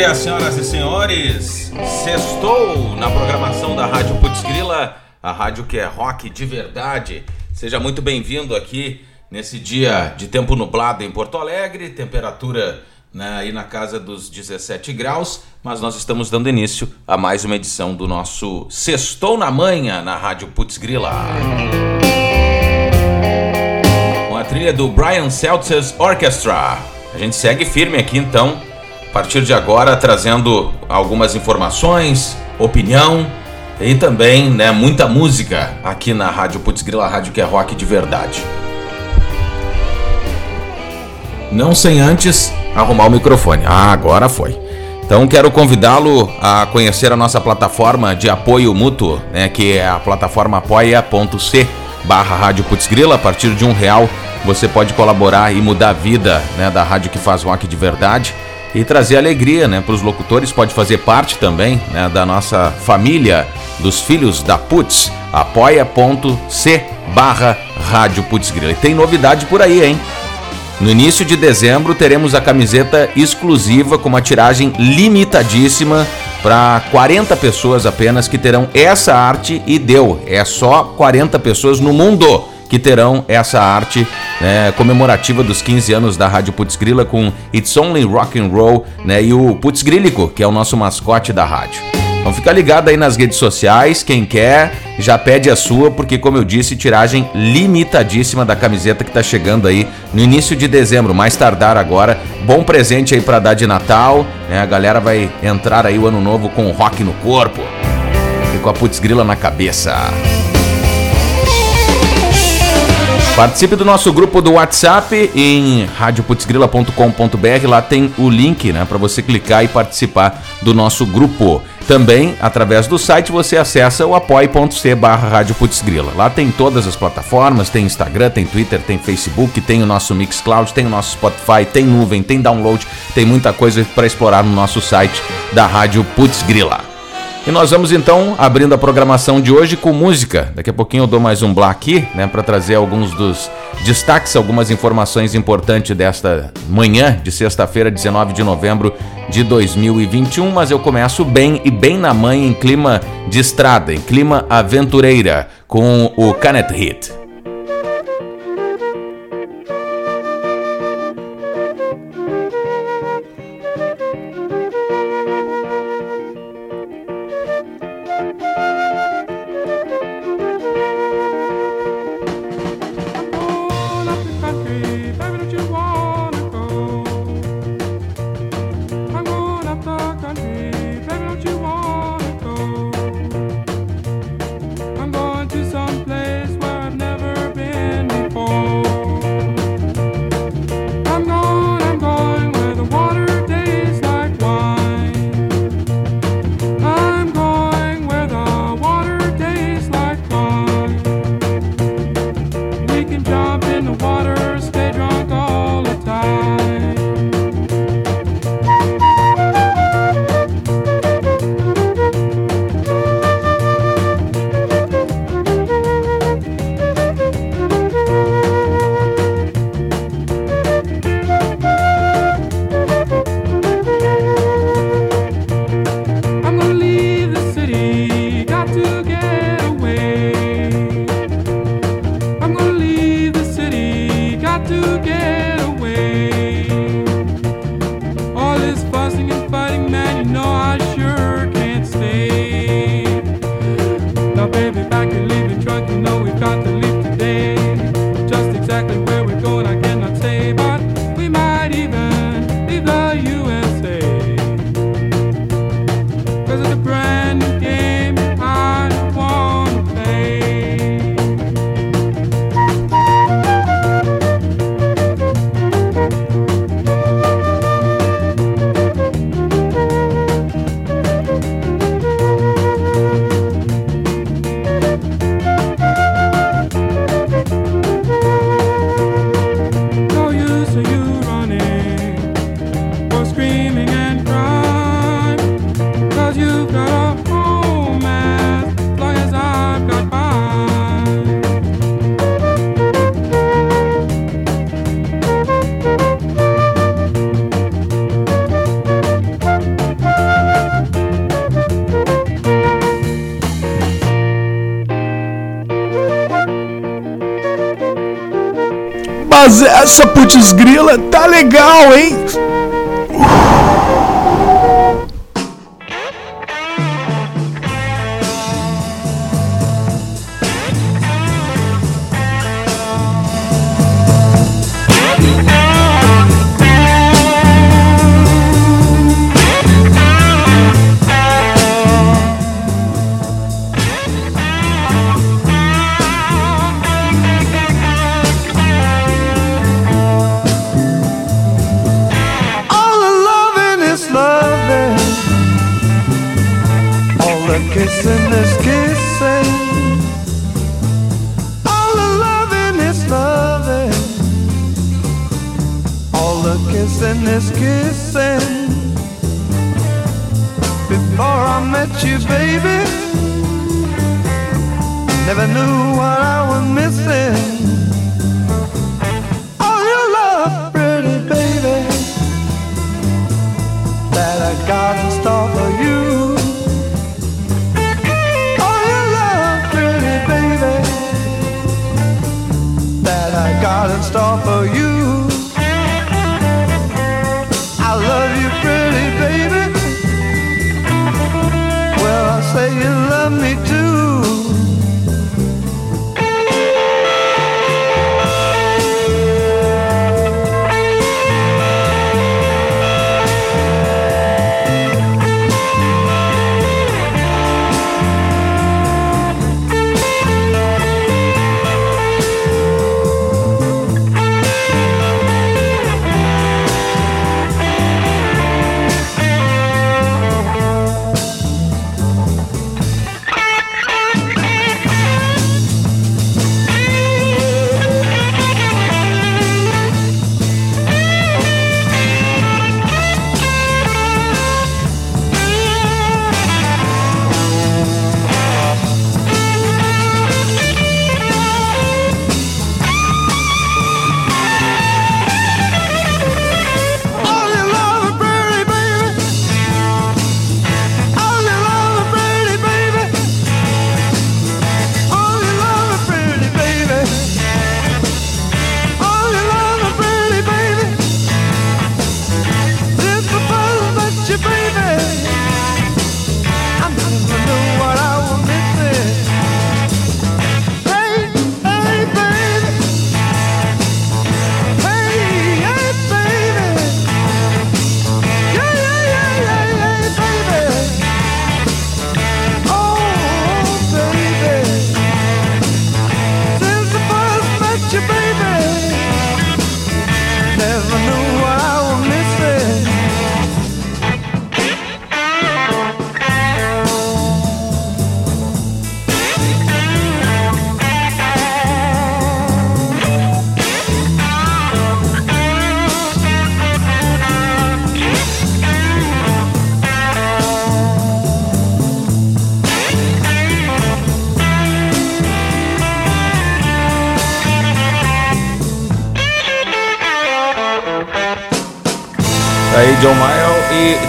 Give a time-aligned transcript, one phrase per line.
[0.00, 1.72] dia, senhoras e senhores.
[2.02, 7.22] Sextou na programação da Rádio Putz Grila, a rádio que é rock de verdade.
[7.52, 12.82] Seja muito bem-vindo aqui nesse dia de tempo nublado em Porto Alegre, temperatura
[13.12, 17.56] né, aí na casa dos 17 graus, mas nós estamos dando início a mais uma
[17.56, 21.12] edição do nosso Sextou na Manhã na Rádio Putz Grila.
[24.30, 26.78] Com a trilha do Brian Seltzer's Orchestra.
[27.12, 28.69] A gente segue firme aqui então
[29.10, 33.26] a partir de agora trazendo algumas informações, opinião
[33.80, 37.84] e também né, muita música aqui na Rádio Putz Grila, rádio que é rock de
[37.84, 38.40] verdade.
[41.50, 43.64] Não sem antes arrumar o microfone.
[43.66, 44.56] Ah, agora foi.
[45.02, 49.98] Então quero convidá-lo a conhecer a nossa plataforma de apoio mútuo, né, que é a
[49.98, 51.66] plataforma apoia.c
[52.04, 53.16] barra Rádio Putz Grila.
[53.16, 54.08] A partir de um real
[54.44, 58.32] você pode colaborar e mudar a vida né, da rádio que faz rock de verdade
[58.74, 63.46] e trazer alegria né, para os locutores, pode fazer parte também né, da nossa família
[63.78, 67.56] dos filhos da Putz, apoia.c barra
[67.90, 68.72] Rádio Putz Grila.
[68.72, 70.00] E tem novidade por aí, hein?
[70.80, 76.06] No início de dezembro teremos a camiseta exclusiva com uma tiragem limitadíssima
[76.42, 80.22] para 40 pessoas apenas que terão essa arte e deu.
[80.26, 84.06] É só 40 pessoas no mundo que terão essa arte
[84.40, 88.86] né, comemorativa dos 15 anos da Rádio Putz Grila com It's Only Rock and Roll
[89.04, 91.80] né, e o Putz Grílico, que é o nosso mascote da rádio.
[92.20, 96.36] Então fica ligado aí nas redes sociais, quem quer já pede a sua, porque como
[96.36, 101.34] eu disse, tiragem limitadíssima da camiseta que tá chegando aí no início de dezembro, mais
[101.34, 102.20] tardar agora.
[102.44, 104.60] Bom presente aí para dar de Natal, né?
[104.60, 107.62] A galera vai entrar aí o ano novo com rock no corpo
[108.54, 109.94] e com a Putz Grila na cabeça.
[113.36, 117.66] Participe do nosso grupo do WhatsApp em radioputzgrila.com.br.
[117.66, 121.62] Lá tem o link né, para você clicar e participar do nosso grupo.
[121.86, 125.44] Também, através do site, você acessa o apoia.c barra
[126.14, 130.72] Lá tem todas as plataformas, tem Instagram, tem Twitter, tem Facebook, tem o nosso Mixcloud,
[130.72, 134.80] tem o nosso Spotify, tem nuvem, tem download, tem muita coisa para explorar no nosso
[134.80, 136.89] site da Rádio Putz Grila.
[137.46, 140.52] E nós vamos então abrindo a programação de hoje com música.
[140.54, 143.50] Daqui a pouquinho eu dou mais um blá aqui, né, para trazer alguns dos
[143.82, 148.92] destaques, algumas informações importantes desta manhã de sexta-feira, 19 de novembro
[149.30, 150.50] de 2021.
[150.50, 155.48] Mas eu começo bem e bem na manhã em clima de estrada, em clima aventureira,
[155.66, 157.19] com o Canet Hit.
[309.90, 312.14] Essa putz grila tá legal, hein?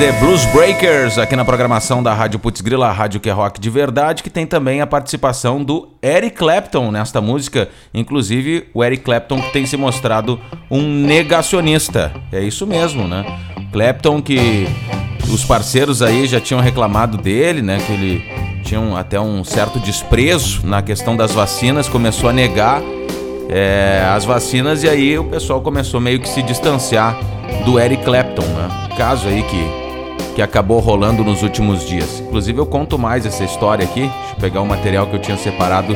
[0.01, 3.61] The Blues Breakers aqui na programação da Rádio Putz Grila, a rádio que é rock
[3.61, 9.03] de verdade, que tem também a participação do Eric Clapton nesta música, inclusive o Eric
[9.03, 10.39] Clapton que tem se mostrado
[10.71, 12.11] um negacionista.
[12.31, 13.23] É isso mesmo, né?
[13.71, 14.65] Clapton que
[15.31, 19.79] os parceiros aí já tinham reclamado dele, né, que ele tinha um, até um certo
[19.79, 22.81] desprezo na questão das vacinas, começou a negar
[23.47, 27.19] é, as vacinas e aí o pessoal começou meio que se distanciar
[27.65, 28.87] do Eric Clapton, né?
[28.97, 29.80] Caso aí que,
[30.35, 32.19] que acabou rolando nos últimos dias.
[32.19, 34.01] Inclusive eu conto mais essa história aqui.
[34.01, 35.95] Deixa eu pegar o material que eu tinha separado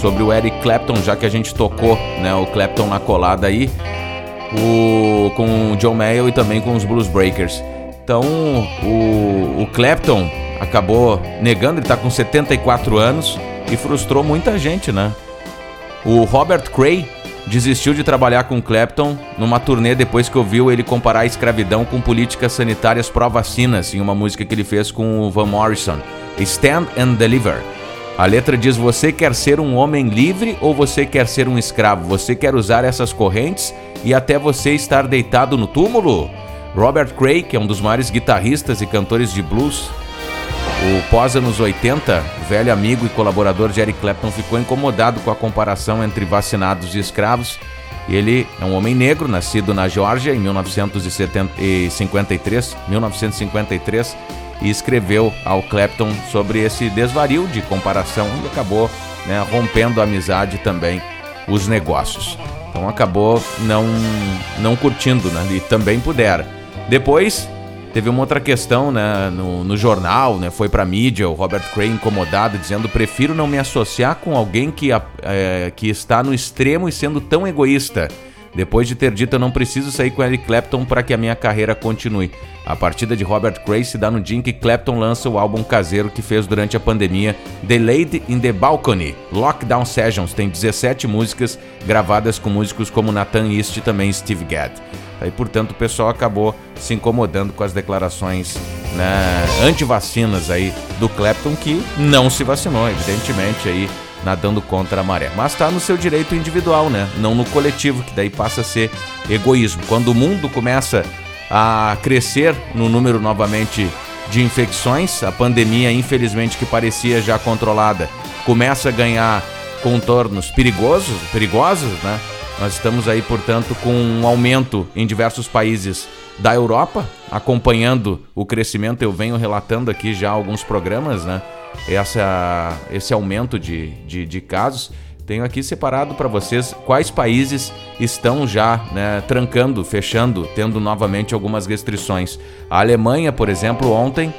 [0.00, 3.70] sobre o Eric Clapton, já que a gente tocou, né, o Clapton na colada aí,
[4.52, 7.62] o, com o John Mayall e também com os Blues Breakers.
[8.02, 8.22] Então,
[8.82, 13.38] o, o Clapton acabou negando, ele tá com 74 anos
[13.70, 15.12] e frustrou muita gente, né?
[16.04, 17.08] O Robert Cray,
[17.46, 22.00] desistiu de trabalhar com Clapton numa turnê depois que ouviu ele comparar a escravidão com
[22.00, 25.98] políticas sanitárias pró-vacinas em uma música que ele fez com o Van Morrison,
[26.38, 27.62] Stand and Deliver.
[28.18, 32.08] A letra diz: Você quer ser um homem livre ou você quer ser um escravo?
[32.08, 36.30] Você quer usar essas correntes e até você estar deitado no túmulo?
[36.74, 39.90] Robert Cray, que é um dos maiores guitarristas e cantores de blues,
[40.88, 46.04] o pós-anos 80, velho amigo e colaborador de Eric Clapton ficou incomodado com a comparação
[46.04, 47.58] entre vacinados e escravos
[48.08, 54.16] ele é um homem negro, nascido na Geórgia em 1953, 1953,
[54.62, 58.88] e escreveu ao Clapton sobre esse desvario de comparação e acabou
[59.26, 61.02] né, rompendo a amizade também
[61.48, 62.38] os negócios.
[62.70, 63.84] Então acabou não
[64.58, 65.44] não curtindo, né?
[65.50, 66.46] E também pudera.
[66.88, 67.48] Depois
[67.96, 71.88] teve uma outra questão, né, no, no jornal, né, foi para mídia, o Robert Cray
[71.88, 76.92] incomodado dizendo prefiro não me associar com alguém que, é, que está no extremo e
[76.92, 78.08] sendo tão egoísta.
[78.56, 81.36] Depois de ter dito eu não preciso sair com Eric Clapton para que a minha
[81.36, 82.32] carreira continue.
[82.64, 85.62] A partida de Robert Cray se dá no dia em que Clapton lança o álbum
[85.62, 89.14] caseiro que fez durante a pandemia, Lady in the Balcony.
[89.30, 94.72] Lockdown Sessions tem 17 músicas gravadas com músicos como Nathan East e também Steve Gadd.
[95.20, 98.58] Aí, portanto, o pessoal acabou se incomodando com as declarações
[98.94, 103.88] né, anti-vacinas aí do Clapton, que não se vacinou, evidentemente, aí
[104.26, 105.30] nadando contra a maré.
[105.36, 107.08] Mas está no seu direito individual, né?
[107.18, 108.90] Não no coletivo, que daí passa a ser
[109.30, 109.82] egoísmo.
[109.86, 111.04] Quando o mundo começa
[111.48, 113.88] a crescer no número novamente
[114.28, 118.10] de infecções, a pandemia, infelizmente, que parecia já controlada,
[118.44, 119.44] começa a ganhar
[119.80, 122.18] contornos perigosos, perigosos, né?
[122.58, 129.02] Nós estamos aí, portanto, com um aumento em diversos países da Europa, acompanhando o crescimento.
[129.02, 131.40] Eu venho relatando aqui já alguns programas, né?
[131.88, 134.90] Essa, esse aumento de, de, de casos.
[135.26, 141.66] Tenho aqui separado para vocês quais países estão já né, trancando, fechando, tendo novamente algumas
[141.66, 142.38] restrições.
[142.70, 144.32] A Alemanha, por exemplo, ontem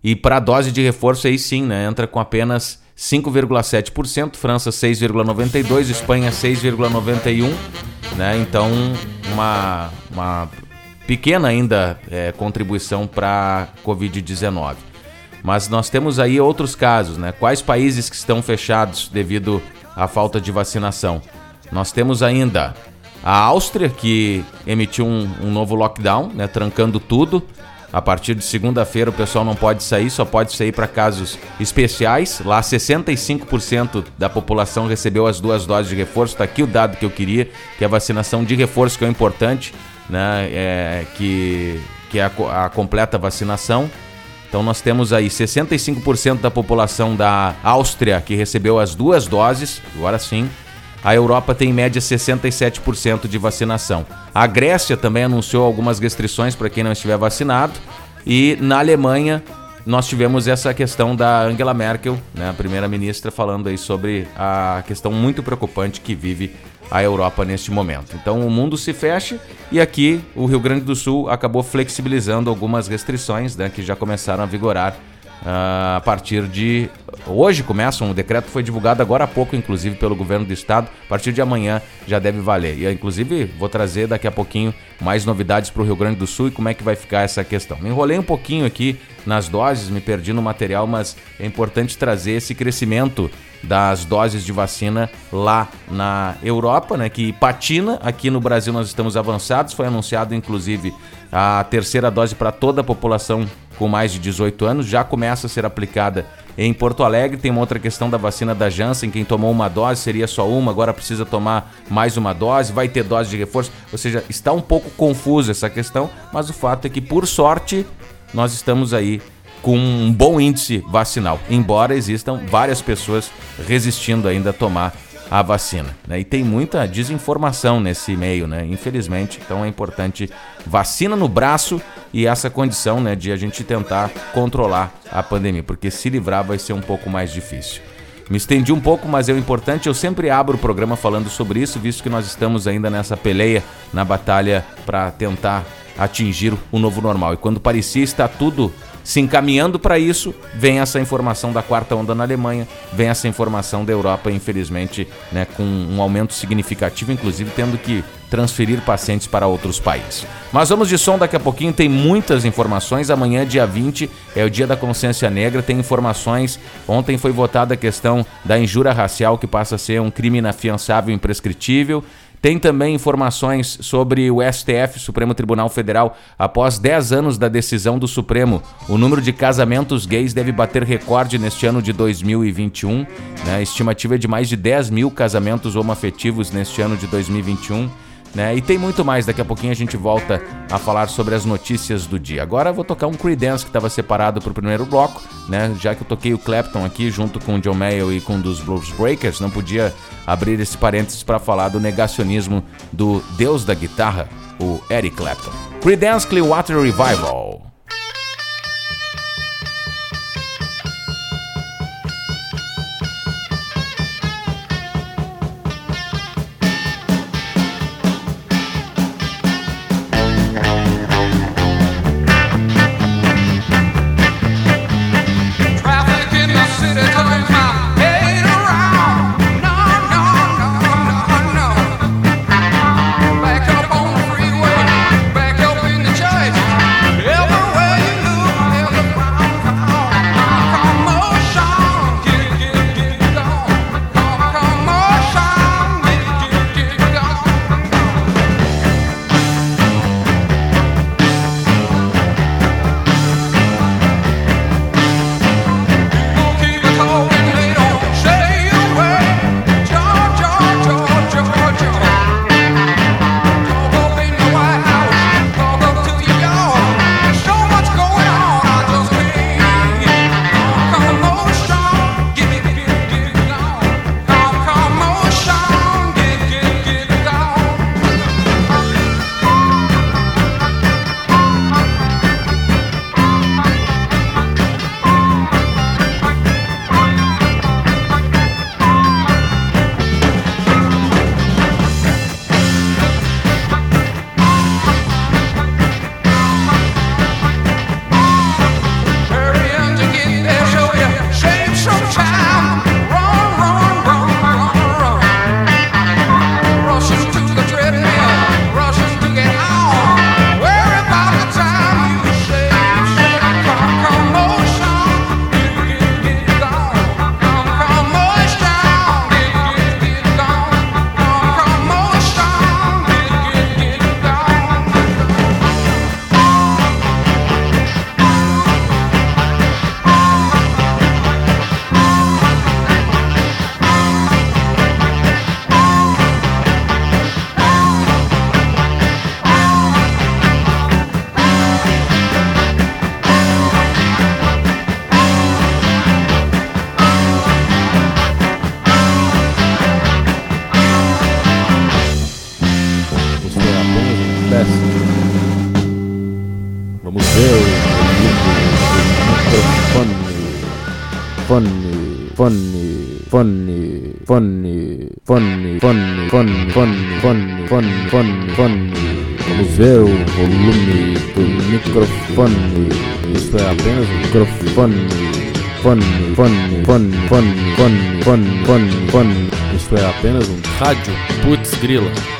[0.02, 5.88] E para a dose de reforço aí sim, né, entra com apenas 5,7%, França 6,92%,
[5.88, 7.50] Espanha 6,91%.
[8.16, 8.68] Né, então,
[9.32, 10.50] uma, uma
[11.06, 14.76] pequena ainda é, contribuição para a Covid-19.
[15.42, 17.32] Mas nós temos aí outros casos, né?
[17.32, 19.62] Quais países que estão fechados devido
[19.96, 21.22] à falta de vacinação?
[21.72, 22.74] Nós temos ainda
[23.24, 26.46] a Áustria, que emitiu um, um novo lockdown, né?
[26.46, 27.42] Trancando tudo.
[27.92, 32.40] A partir de segunda-feira o pessoal não pode sair, só pode sair para casos especiais.
[32.44, 36.34] Lá 65% da população recebeu as duas doses de reforço.
[36.34, 39.08] Está aqui o dado que eu queria, que é a vacinação de reforço que é
[39.08, 39.74] importante,
[40.08, 40.48] né?
[40.52, 41.80] É, que,
[42.10, 43.90] que é a, a completa vacinação.
[44.48, 50.18] Então nós temos aí 65% da população da Áustria que recebeu as duas doses, agora
[50.18, 50.48] sim.
[51.02, 54.04] A Europa tem em média 67% de vacinação.
[54.34, 57.74] A Grécia também anunciou algumas restrições para quem não estiver vacinado.
[58.26, 59.42] E na Alemanha
[59.86, 65.10] nós tivemos essa questão da Angela Merkel, né, a primeira-ministra, falando aí sobre a questão
[65.10, 66.54] muito preocupante que vive
[66.90, 68.14] a Europa neste momento.
[68.14, 69.40] Então o mundo se fecha
[69.72, 74.42] e aqui o Rio Grande do Sul acabou flexibilizando algumas restrições né, que já começaram
[74.42, 74.96] a vigorar
[75.42, 76.90] Uh, a partir de
[77.26, 80.88] hoje começam, o decreto foi divulgado agora há pouco, inclusive, pelo governo do estado.
[81.06, 82.78] A partir de amanhã já deve valer.
[82.78, 86.48] E inclusive vou trazer daqui a pouquinho mais novidades para o Rio Grande do Sul
[86.48, 87.78] e como é que vai ficar essa questão.
[87.80, 92.32] Me enrolei um pouquinho aqui nas doses, me perdi no material, mas é importante trazer
[92.32, 93.30] esse crescimento
[93.62, 97.98] das doses de vacina lá na Europa, né, que patina.
[98.02, 99.74] Aqui no Brasil nós estamos avançados.
[99.74, 100.94] Foi anunciado inclusive
[101.30, 103.46] a terceira dose para toda a população
[103.80, 106.26] com mais de 18 anos já começa a ser aplicada
[106.58, 107.38] em Porto Alegre.
[107.38, 110.70] Tem uma outra questão da vacina da Janssen, quem tomou uma dose seria só uma,
[110.70, 113.72] agora precisa tomar mais uma dose, vai ter dose de reforço.
[113.90, 117.86] Ou seja, está um pouco confusa essa questão, mas o fato é que por sorte
[118.34, 119.22] nós estamos aí
[119.62, 123.30] com um bom índice vacinal, embora existam várias pessoas
[123.66, 124.94] resistindo ainda a tomar
[125.30, 125.96] a vacina.
[126.06, 126.20] Né?
[126.20, 128.66] E tem muita desinformação nesse meio, né?
[128.68, 129.40] infelizmente.
[129.44, 130.28] Então é importante
[130.66, 131.80] vacina no braço
[132.12, 136.58] e essa condição né, de a gente tentar controlar a pandemia, porque se livrar vai
[136.58, 137.80] ser um pouco mais difícil.
[138.28, 141.60] Me estendi um pouco, mas é o importante, eu sempre abro o programa falando sobre
[141.60, 145.64] isso, visto que nós estamos ainda nessa peleia, na batalha para tentar
[145.98, 147.34] atingir o novo normal.
[147.34, 148.72] E quando parecia estar tudo
[149.10, 153.84] se encaminhando para isso, vem essa informação da quarta onda na Alemanha, vem essa informação
[153.84, 159.80] da Europa, infelizmente, né, com um aumento significativo, inclusive tendo que transferir pacientes para outros
[159.80, 160.24] países.
[160.52, 163.10] Mas vamos de som daqui a pouquinho, tem muitas informações.
[163.10, 166.60] Amanhã, dia 20, é o dia da consciência negra, tem informações.
[166.86, 171.10] Ontem foi votada a questão da injúria racial, que passa a ser um crime inafiançável
[171.10, 172.04] e imprescritível.
[172.40, 176.16] Tem também informações sobre o STF, Supremo Tribunal Federal.
[176.38, 181.38] Após 10 anos da decisão do Supremo, o número de casamentos gays deve bater recorde
[181.38, 183.00] neste ano de 2021.
[183.44, 183.56] Né?
[183.56, 187.90] A estimativa é de mais de 10 mil casamentos homoafetivos neste ano de 2021.
[188.34, 188.54] Né?
[188.56, 192.06] E tem muito mais, daqui a pouquinho a gente volta a falar sobre as notícias
[192.06, 192.42] do dia.
[192.42, 195.74] Agora eu vou tocar um Creedence que estava separado para o primeiro bloco, né?
[195.80, 198.40] Já que eu toquei o Clapton aqui junto com o John Mayer e com um
[198.40, 199.92] dos Blues Breakers, não podia
[200.26, 204.28] abrir esse parênteses para falar do negacionismo do deus da guitarra,
[204.60, 205.50] o Eric Clapton.
[205.80, 207.69] Creedence Clearwater Revival.
[364.30, 366.70] Fone, fone, fone, fone,
[368.08, 368.92] fone, fone.
[369.48, 372.88] Vamos ver o volume do microfone.
[373.34, 375.08] Isso é apenas um microfone.
[375.82, 376.02] Fone,
[376.36, 379.48] fone, fone, fone, fone, fone, fone, fone.
[379.74, 381.12] Isso é apenas um rádio.
[381.42, 382.39] Putz, grila.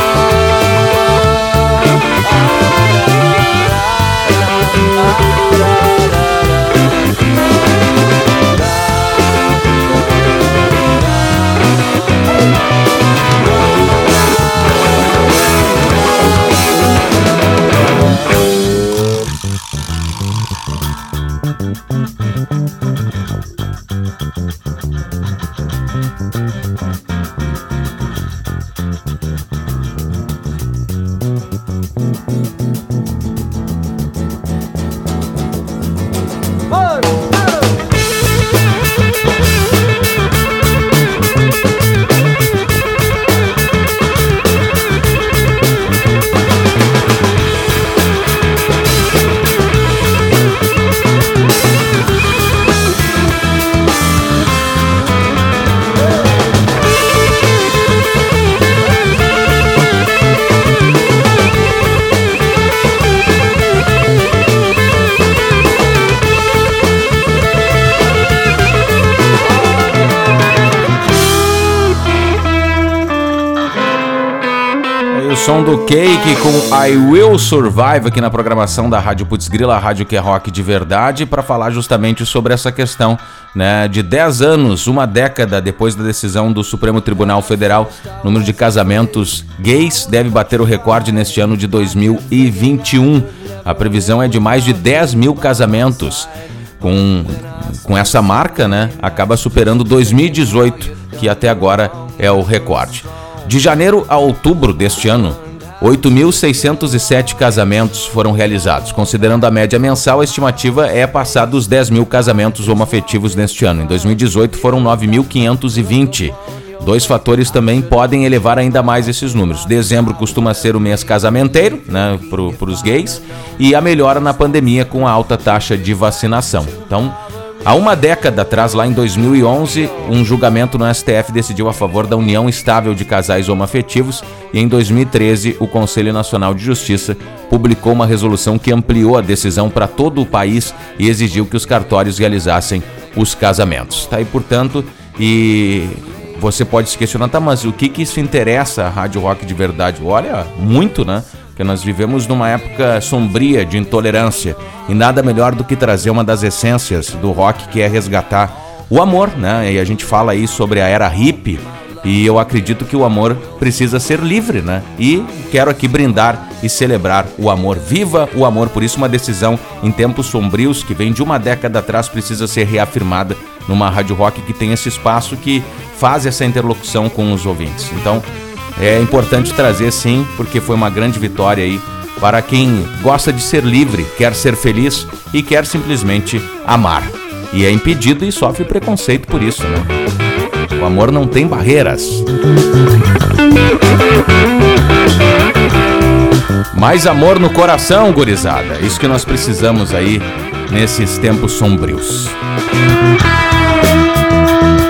[76.31, 80.15] Cake com I Will Survive aqui na programação da Rádio Putz Grila, a rádio que
[80.15, 83.17] é rock de verdade, para falar justamente sobre essa questão
[83.53, 87.89] né, de 10 anos, uma década depois da decisão do Supremo Tribunal Federal,
[88.21, 93.23] o número de casamentos gays deve bater o recorde neste ano de 2021.
[93.65, 96.29] A previsão é de mais de 10 mil casamentos.
[96.79, 97.25] Com,
[97.83, 103.03] com essa marca, né, acaba superando 2018, que até agora é o recorde.
[103.47, 105.35] De janeiro a outubro deste ano,
[105.81, 108.91] 8.607 casamentos foram realizados.
[108.91, 113.81] Considerando a média mensal, a estimativa é passar dos 10 mil casamentos homoafetivos neste ano.
[113.81, 116.31] Em 2018 foram 9.520.
[116.81, 119.65] Dois fatores também podem elevar ainda mais esses números.
[119.65, 123.21] Dezembro costuma ser o mês casamenteiro, né, para os gays,
[123.59, 126.65] e a melhora na pandemia com a alta taxa de vacinação.
[126.85, 127.13] Então,
[127.63, 132.17] Há uma década atrás, lá em 2011, um julgamento no STF decidiu a favor da
[132.17, 137.15] união estável de casais homoafetivos e em 2013 o Conselho Nacional de Justiça
[137.51, 141.63] publicou uma resolução que ampliou a decisão para todo o país e exigiu que os
[141.63, 142.81] cartórios realizassem
[143.15, 144.07] os casamentos.
[144.07, 144.83] Tá aí, portanto,
[145.19, 145.87] e
[146.39, 149.53] você pode se questionar, tá, mas o que que isso interessa a Rádio Rock de
[149.53, 150.01] verdade?
[150.03, 151.23] Olha, muito, né?
[151.51, 154.55] Porque nós vivemos numa época sombria de intolerância
[154.89, 158.51] e nada melhor do que trazer uma das essências do rock que é resgatar
[158.89, 159.71] o amor, né?
[159.71, 161.59] E a gente fala aí sobre a era hippie
[162.03, 164.81] e eu acredito que o amor precisa ser livre, né?
[164.97, 167.77] E quero aqui brindar e celebrar o amor.
[167.77, 168.69] Viva o amor!
[168.69, 172.65] Por isso, uma decisão em tempos sombrios que vem de uma década atrás precisa ser
[172.65, 173.37] reafirmada
[173.67, 175.63] numa rádio rock que tem esse espaço que
[175.97, 177.91] faz essa interlocução com os ouvintes.
[177.93, 178.21] Então,
[178.79, 181.79] é importante trazer sim, porque foi uma grande vitória aí
[182.19, 187.03] para quem gosta de ser livre, quer ser feliz e quer simplesmente amar.
[187.51, 189.83] E é impedido e sofre preconceito por isso, né?
[190.79, 192.23] O amor não tem barreiras.
[196.75, 198.79] Mais amor no coração, gurizada.
[198.79, 200.21] Isso que nós precisamos aí
[200.71, 202.29] nesses tempos sombrios.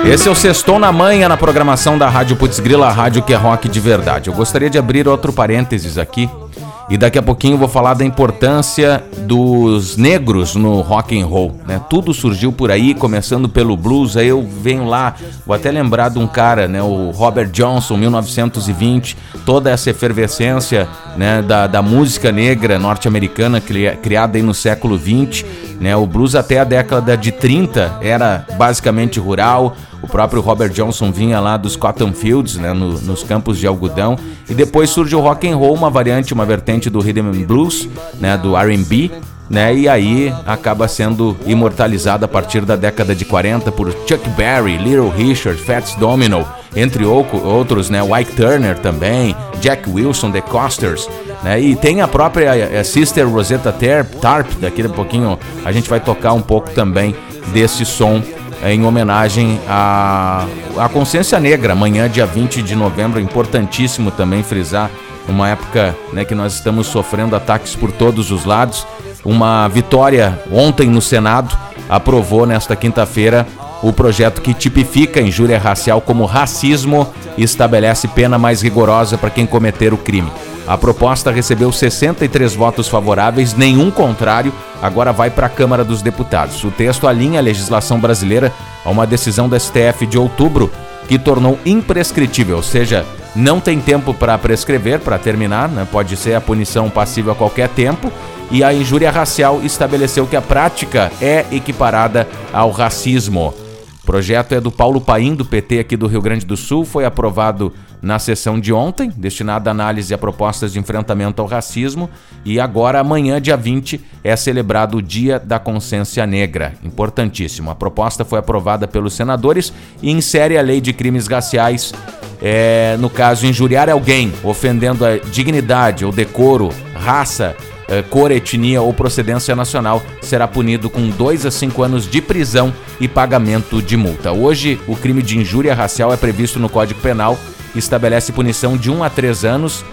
[0.04, 3.32] Esse é o Sextou na Manha na programação da Rádio Putz Grila, a rádio que
[3.32, 4.28] é rock de verdade.
[4.28, 6.28] Eu gostaria de abrir outro parênteses aqui
[6.90, 11.80] e daqui a pouquinho vou falar da importância dos negros no rock and roll, né?
[11.88, 14.16] Tudo surgiu por aí, começando pelo blues.
[14.16, 15.14] Aí eu venho lá,
[15.46, 16.82] vou até lembrar de um cara, né?
[16.82, 21.40] O Robert Johnson, 1920, toda essa efervescência, né?
[21.40, 25.46] Da, da música negra norte-americana criada aí no século 20,
[25.80, 25.96] né?
[25.96, 29.76] O blues até a década de 30 era basicamente rural.
[30.02, 34.18] O próprio Robert Johnson vinha lá dos cotton fields, né, no, nos campos de algodão,
[34.50, 37.88] e depois surge o rock and roll, uma variante, uma vertente do rhythm and blues,
[38.20, 39.10] né, do R&B,
[39.52, 39.74] né?
[39.74, 45.10] E aí acaba sendo imortalizada a partir da década de 40 por Chuck Berry, Little
[45.10, 48.02] Richard, Fats Domino, entre outros, né?
[48.02, 51.06] White Turner também, Jack Wilson, The Costers,
[51.42, 51.60] né?
[51.60, 53.70] E tem a própria eh, Sister Rosetta
[54.20, 57.14] Tarp, daqui a pouquinho a gente vai tocar um pouco também
[57.52, 58.22] desse som
[58.62, 60.46] em homenagem à,
[60.76, 64.90] à consciência negra, amanhã, dia 20 de novembro, importantíssimo também frisar,
[65.28, 68.86] uma época né, que nós estamos sofrendo ataques por todos os lados.
[69.24, 71.56] Uma vitória ontem no Senado
[71.88, 73.46] aprovou nesta quinta-feira
[73.82, 79.30] o projeto que tipifica a injúria racial como racismo e estabelece pena mais rigorosa para
[79.30, 80.30] quem cometer o crime.
[80.66, 86.62] A proposta recebeu 63 votos favoráveis, nenhum contrário, agora vai para a Câmara dos Deputados.
[86.62, 88.52] O texto alinha a legislação brasileira
[88.84, 90.70] a uma decisão da STF de outubro
[91.08, 95.86] que tornou imprescritível, ou seja, não tem tempo para prescrever, para terminar, né?
[95.90, 98.12] pode ser a punição passível a qualquer tempo,
[98.50, 103.52] e a injúria racial estabeleceu que a prática é equiparada ao racismo.
[104.02, 107.04] O projeto é do Paulo Paim, do PT aqui do Rio Grande do Sul, foi
[107.04, 107.72] aprovado
[108.02, 112.10] na sessão de ontem, destinada a análise a propostas de enfrentamento ao racismo,
[112.44, 116.74] e agora, amanhã, dia 20, é celebrado o Dia da Consciência Negra.
[116.82, 117.70] Importantíssimo.
[117.70, 121.94] A proposta foi aprovada pelos senadores e insere a lei de crimes raciais.
[122.42, 127.54] É, no caso, injuriar alguém ofendendo a dignidade ou decoro, raça,
[127.88, 132.72] é, cor, etnia ou procedência nacional será punido com 2 a 5 anos de prisão
[133.00, 134.32] e pagamento de multa.
[134.32, 137.38] Hoje, o crime de injúria racial é previsto no Código Penal
[137.74, 139.84] estabelece punição de 1 a 3 anos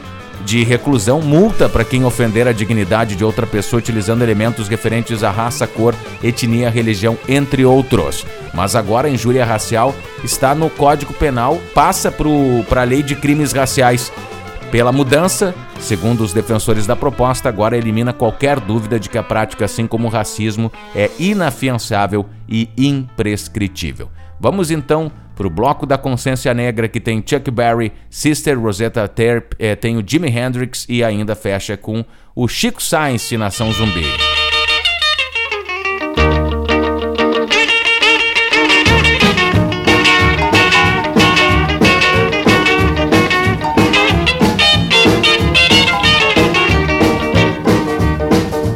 [0.45, 5.31] de reclusão, multa para quem ofender a dignidade de outra pessoa utilizando elementos referentes à
[5.31, 8.25] raça, cor, etnia, religião, entre outros.
[8.53, 13.51] Mas agora a injúria racial está no Código Penal, passa para a lei de crimes
[13.51, 14.11] raciais.
[14.71, 19.65] Pela mudança, segundo os defensores da proposta, agora elimina qualquer dúvida de que a prática,
[19.65, 24.09] assim como o racismo, é inafiançável e imprescritível.
[24.39, 29.55] Vamos então para o bloco da consciência negra que tem Chuck Berry, Sister Rosetta Tharpe,
[29.57, 32.03] eh, tem o Jimi Hendrix e ainda fecha com
[32.35, 34.03] o Chico Science Nação Zumbi.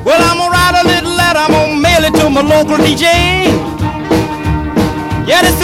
[0.05, 0.43] Well, I'm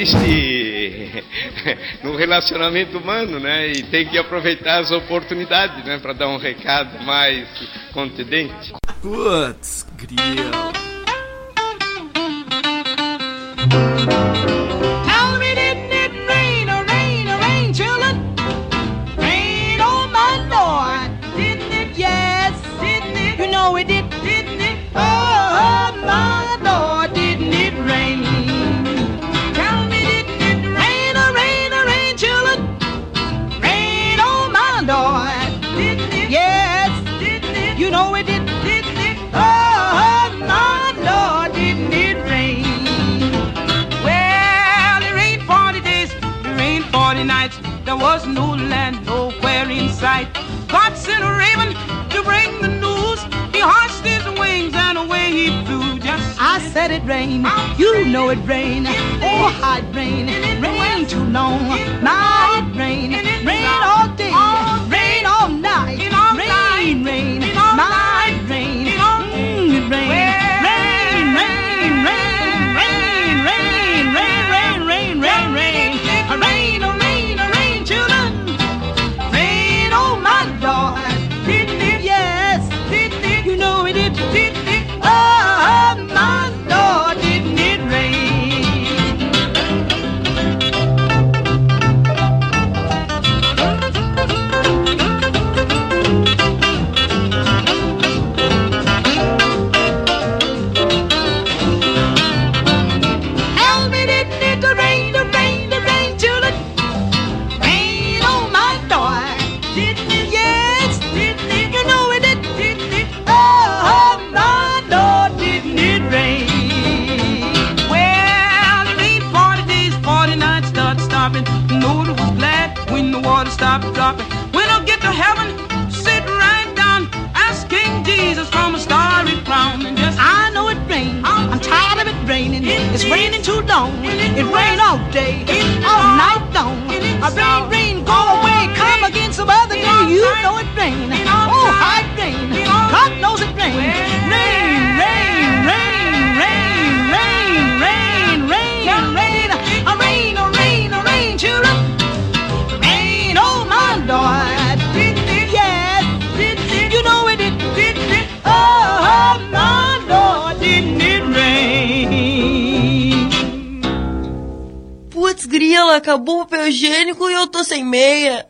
[0.00, 1.24] existe
[2.02, 3.68] no relacionamento humano, né?
[3.68, 5.98] E tem que aproveitar as oportunidades, né?
[5.98, 7.46] Para dar um recado mais
[7.92, 8.72] contundente.
[9.00, 10.89] Putz, grila.
[48.00, 50.28] Was no land nowhere in sight.
[50.68, 51.74] God sent a raven
[52.10, 53.20] to bring the news.
[53.54, 55.98] He hushed his wings and away he flew.
[55.98, 58.86] Just I said it rain, you know it rain.
[58.86, 60.26] Oh, how it rain,
[60.62, 61.60] rain too long.
[62.02, 63.12] Now it rain,
[133.40, 134.04] Raining too long.
[134.04, 135.40] It rained all day,
[135.84, 136.76] all night long.
[137.22, 138.68] A rain, rain, go away.
[138.74, 140.08] Come again some other day.
[140.08, 141.19] You know it rain.
[165.70, 168.44] Grila, acabou o papel higiênico e eu tô sem meia.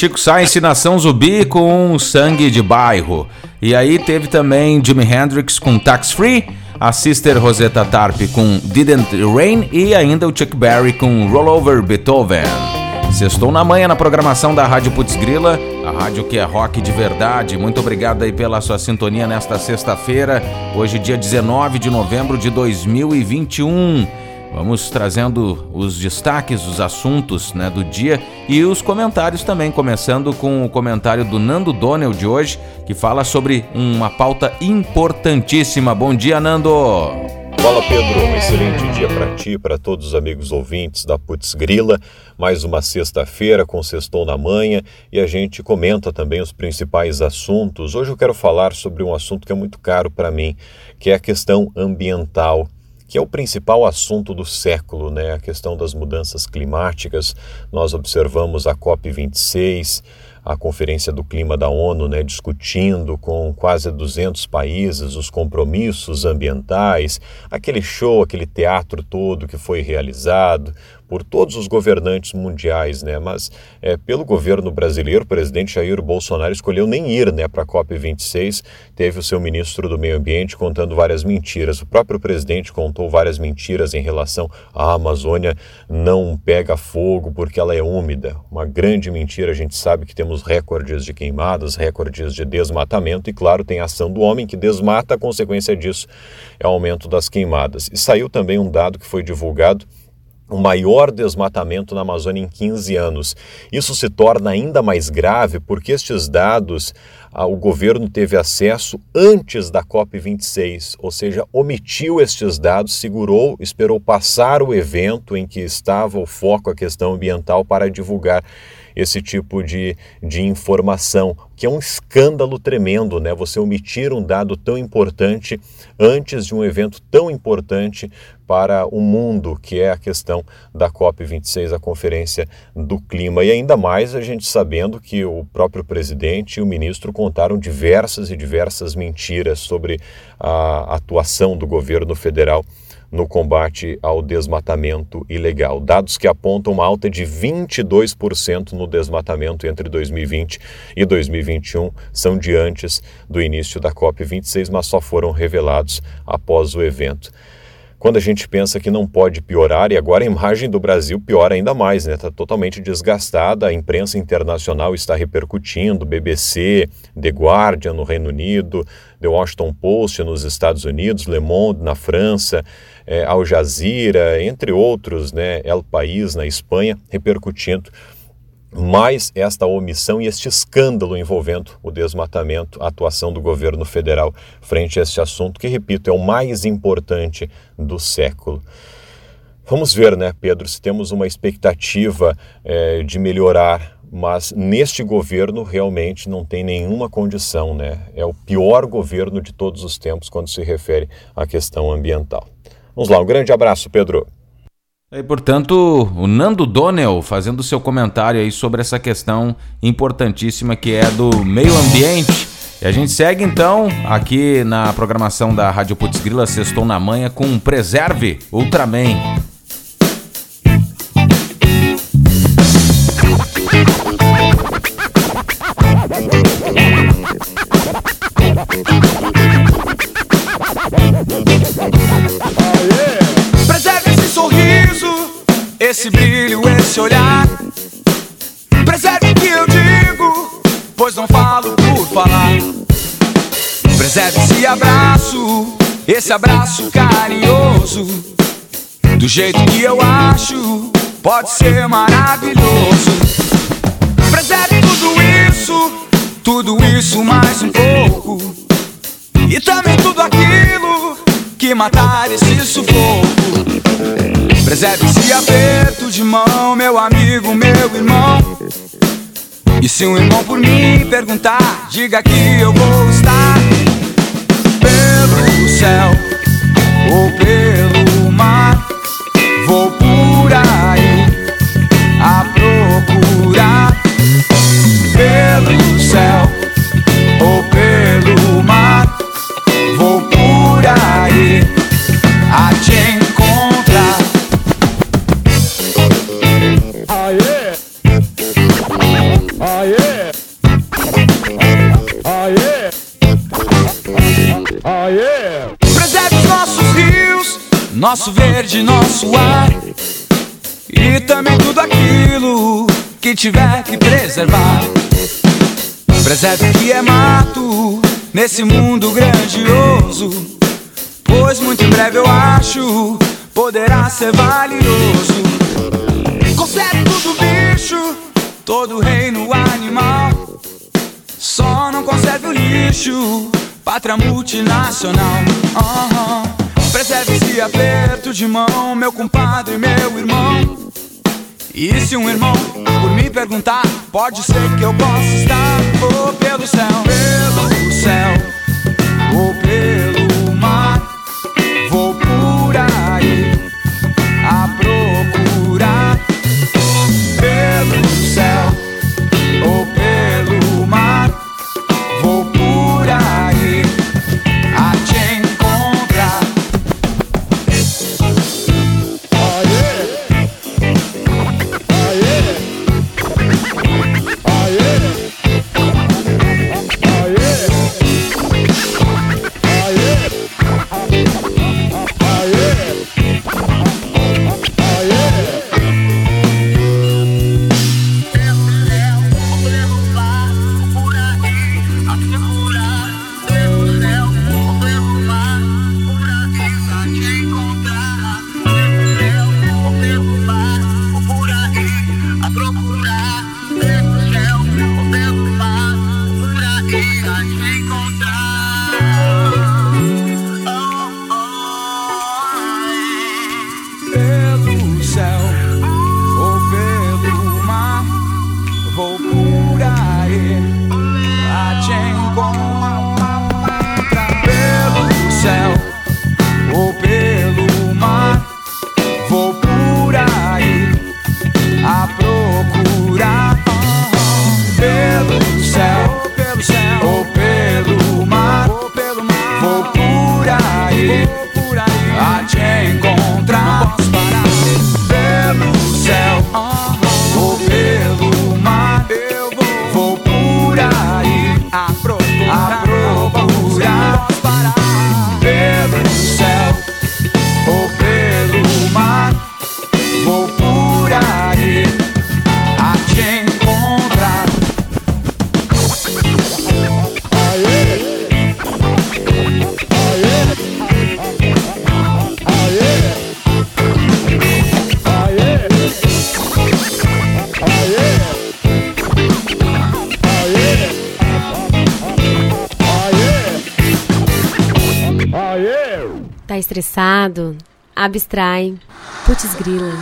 [0.00, 3.28] Chico Science, Nação Zumbi com Sangue de Bairro.
[3.60, 6.46] E aí teve também Jimi Hendrix com Tax Free,
[6.80, 12.46] a Sister Rosetta Tarp com Didn't Rain e ainda o Chuck Berry com Rollover Beethoven.
[13.12, 16.92] Sextou na manhã na programação da Rádio Putz Grila, a rádio que é rock de
[16.92, 17.58] verdade.
[17.58, 20.42] Muito obrigado aí pela sua sintonia nesta sexta-feira,
[20.74, 24.19] hoje dia 19 de novembro de 2021.
[24.52, 30.64] Vamos trazendo os destaques, os assuntos né, do dia e os comentários também, começando com
[30.64, 35.94] o comentário do Nando Donnell de hoje, que fala sobre uma pauta importantíssima.
[35.94, 36.70] Bom dia, Nando!
[37.60, 42.00] Fala Pedro, um excelente dia para ti, para todos os amigos ouvintes da Putz Grila.
[42.36, 44.82] Mais uma sexta-feira com Sextou na Manhã
[45.12, 47.94] e a gente comenta também os principais assuntos.
[47.94, 50.56] Hoje eu quero falar sobre um assunto que é muito caro para mim,
[50.98, 52.66] que é a questão ambiental
[53.10, 55.32] que é o principal assunto do século, né?
[55.32, 57.34] A questão das mudanças climáticas.
[57.72, 60.00] Nós observamos a COP26,
[60.44, 67.20] a Conferência do Clima da ONU, né, discutindo com quase 200 países os compromissos ambientais,
[67.50, 70.72] aquele show, aquele teatro todo que foi realizado
[71.10, 73.18] por todos os governantes mundiais, né?
[73.18, 73.50] Mas
[73.82, 77.98] é, pelo governo brasileiro, o presidente Jair Bolsonaro escolheu nem ir, né, para a COP
[77.98, 78.62] 26.
[78.94, 81.82] Teve o seu ministro do Meio Ambiente contando várias mentiras.
[81.82, 85.56] O próprio presidente contou várias mentiras em relação à Amazônia
[85.88, 88.36] não pega fogo porque ela é úmida.
[88.48, 89.50] Uma grande mentira.
[89.50, 93.84] A gente sabe que temos recordes de queimadas, recordes de desmatamento e, claro, tem a
[93.84, 95.14] ação do homem que desmata.
[95.14, 96.06] A consequência disso
[96.60, 97.90] é o aumento das queimadas.
[97.92, 99.84] E saiu também um dado que foi divulgado
[100.50, 103.36] o maior desmatamento na Amazônia em 15 anos.
[103.72, 106.92] Isso se torna ainda mais grave porque estes dados
[107.32, 114.00] ah, o governo teve acesso antes da COP26, ou seja, omitiu estes dados, segurou, esperou
[114.00, 118.42] passar o evento em que estava o foco a questão ambiental para divulgar
[118.94, 123.34] esse tipo de, de informação, que é um escândalo tremendo, né?
[123.34, 125.60] Você omitir um dado tão importante
[125.98, 128.10] antes de um evento tão importante
[128.46, 133.44] para o mundo, que é a questão da COP26, a Conferência do Clima.
[133.44, 138.28] E ainda mais a gente sabendo que o próprio presidente e o ministro contaram diversas
[138.28, 140.00] e diversas mentiras sobre
[140.36, 142.64] a atuação do governo federal
[143.10, 145.80] no combate ao desmatamento ilegal.
[145.80, 150.58] Dados que apontam uma alta de 22% no desmatamento entre 2020
[150.96, 156.82] e 2021 são de antes do início da COP26, mas só foram revelados após o
[156.82, 157.30] evento.
[158.00, 161.54] quando a gente pensa que não pode piorar, e agora a imagem do Brasil piora
[161.54, 162.14] ainda mais, né?
[162.14, 166.88] Está totalmente desgastada, a imprensa internacional está repercutindo, BBC,
[167.20, 168.86] The Guardian no Reino Unido,
[169.20, 172.64] The Washington Post nos Estados Unidos, Le Monde na França,
[173.06, 175.60] é, Al Jazeera, entre outros, né?
[175.64, 177.90] El País na Espanha, repercutindo
[178.72, 185.00] mais esta omissão e este escândalo envolvendo o desmatamento, a atuação do governo federal frente
[185.00, 188.62] a este assunto, que, repito, é o mais importante do século.
[189.66, 196.28] Vamos ver, né, Pedro, se temos uma expectativa é, de melhorar, mas neste governo realmente
[196.28, 198.00] não tem nenhuma condição, né?
[198.14, 202.48] É o pior governo de todos os tempos quando se refere à questão ambiental.
[202.94, 204.26] Vamos lá, um grande abraço, Pedro.
[205.12, 211.10] E, portanto, o Nando Donnell fazendo seu comentário aí sobre essa questão importantíssima que é
[211.10, 212.48] do meio ambiente.
[212.80, 217.28] E a gente segue então aqui na programação da Rádio Putz Grila Sextou na Manhã
[217.28, 219.40] com Preserve Ultraman.
[235.90, 237.48] Esse brilho, esse olhar.
[238.84, 240.62] Preserve o que eu digo,
[240.96, 242.58] pois não falo por falar.
[243.98, 245.76] Preserve esse abraço,
[246.06, 248.06] esse abraço carinhoso.
[249.18, 253.10] Do jeito que eu acho, pode ser maravilhoso.
[254.30, 255.92] Preserve tudo isso,
[256.44, 258.54] tudo isso mais um pouco.
[259.48, 261.19] E também tudo aquilo
[261.60, 263.26] que matar esse sufoco.
[264.64, 268.58] Preserve esse aperto de mão, meu amigo, meu irmão.
[269.82, 273.56] E se um irmão por mim perguntar, diga que eu vou estar
[274.80, 276.10] pelo céu
[277.12, 278.88] ou pelo mar.
[279.66, 281.26] Vou por aí
[282.22, 284.00] a procurar
[285.12, 286.50] pelo céu
[287.38, 288.09] ou pelo.
[290.10, 291.62] Vou por aí
[292.52, 294.18] a te encontrar.
[297.06, 297.76] Aê!
[299.60, 300.32] Aê!
[302.24, 302.90] Aê!
[304.82, 305.76] Aê!
[305.78, 307.60] Preserve os nossos rios,
[307.94, 309.70] nosso verde, nosso ar.
[310.88, 312.88] E também tudo aquilo
[313.20, 314.80] que tiver que preservar.
[316.24, 318.02] Preserve o que é mato
[318.32, 320.30] nesse mundo grandioso.
[321.24, 323.18] Pois muito em breve eu acho
[323.54, 325.42] poderá ser valioso.
[326.56, 328.16] Conserve tudo bicho,
[328.64, 330.60] todo reino animal.
[331.38, 333.50] Só não conserve o lixo,
[333.84, 335.42] pátria multinacional.
[335.74, 336.42] Aham.
[336.92, 340.90] Preserve esse aperto de mão, meu compadre, meu irmão.
[341.82, 342.52] E se um irmão
[343.00, 343.80] por me perguntar,
[344.12, 348.34] pode ser que eu possa estar ou pelo céu, pelo céu,
[349.34, 350.19] ou pelo
[488.10, 488.74] Abstrai.
[489.24, 489.94] Putz grila.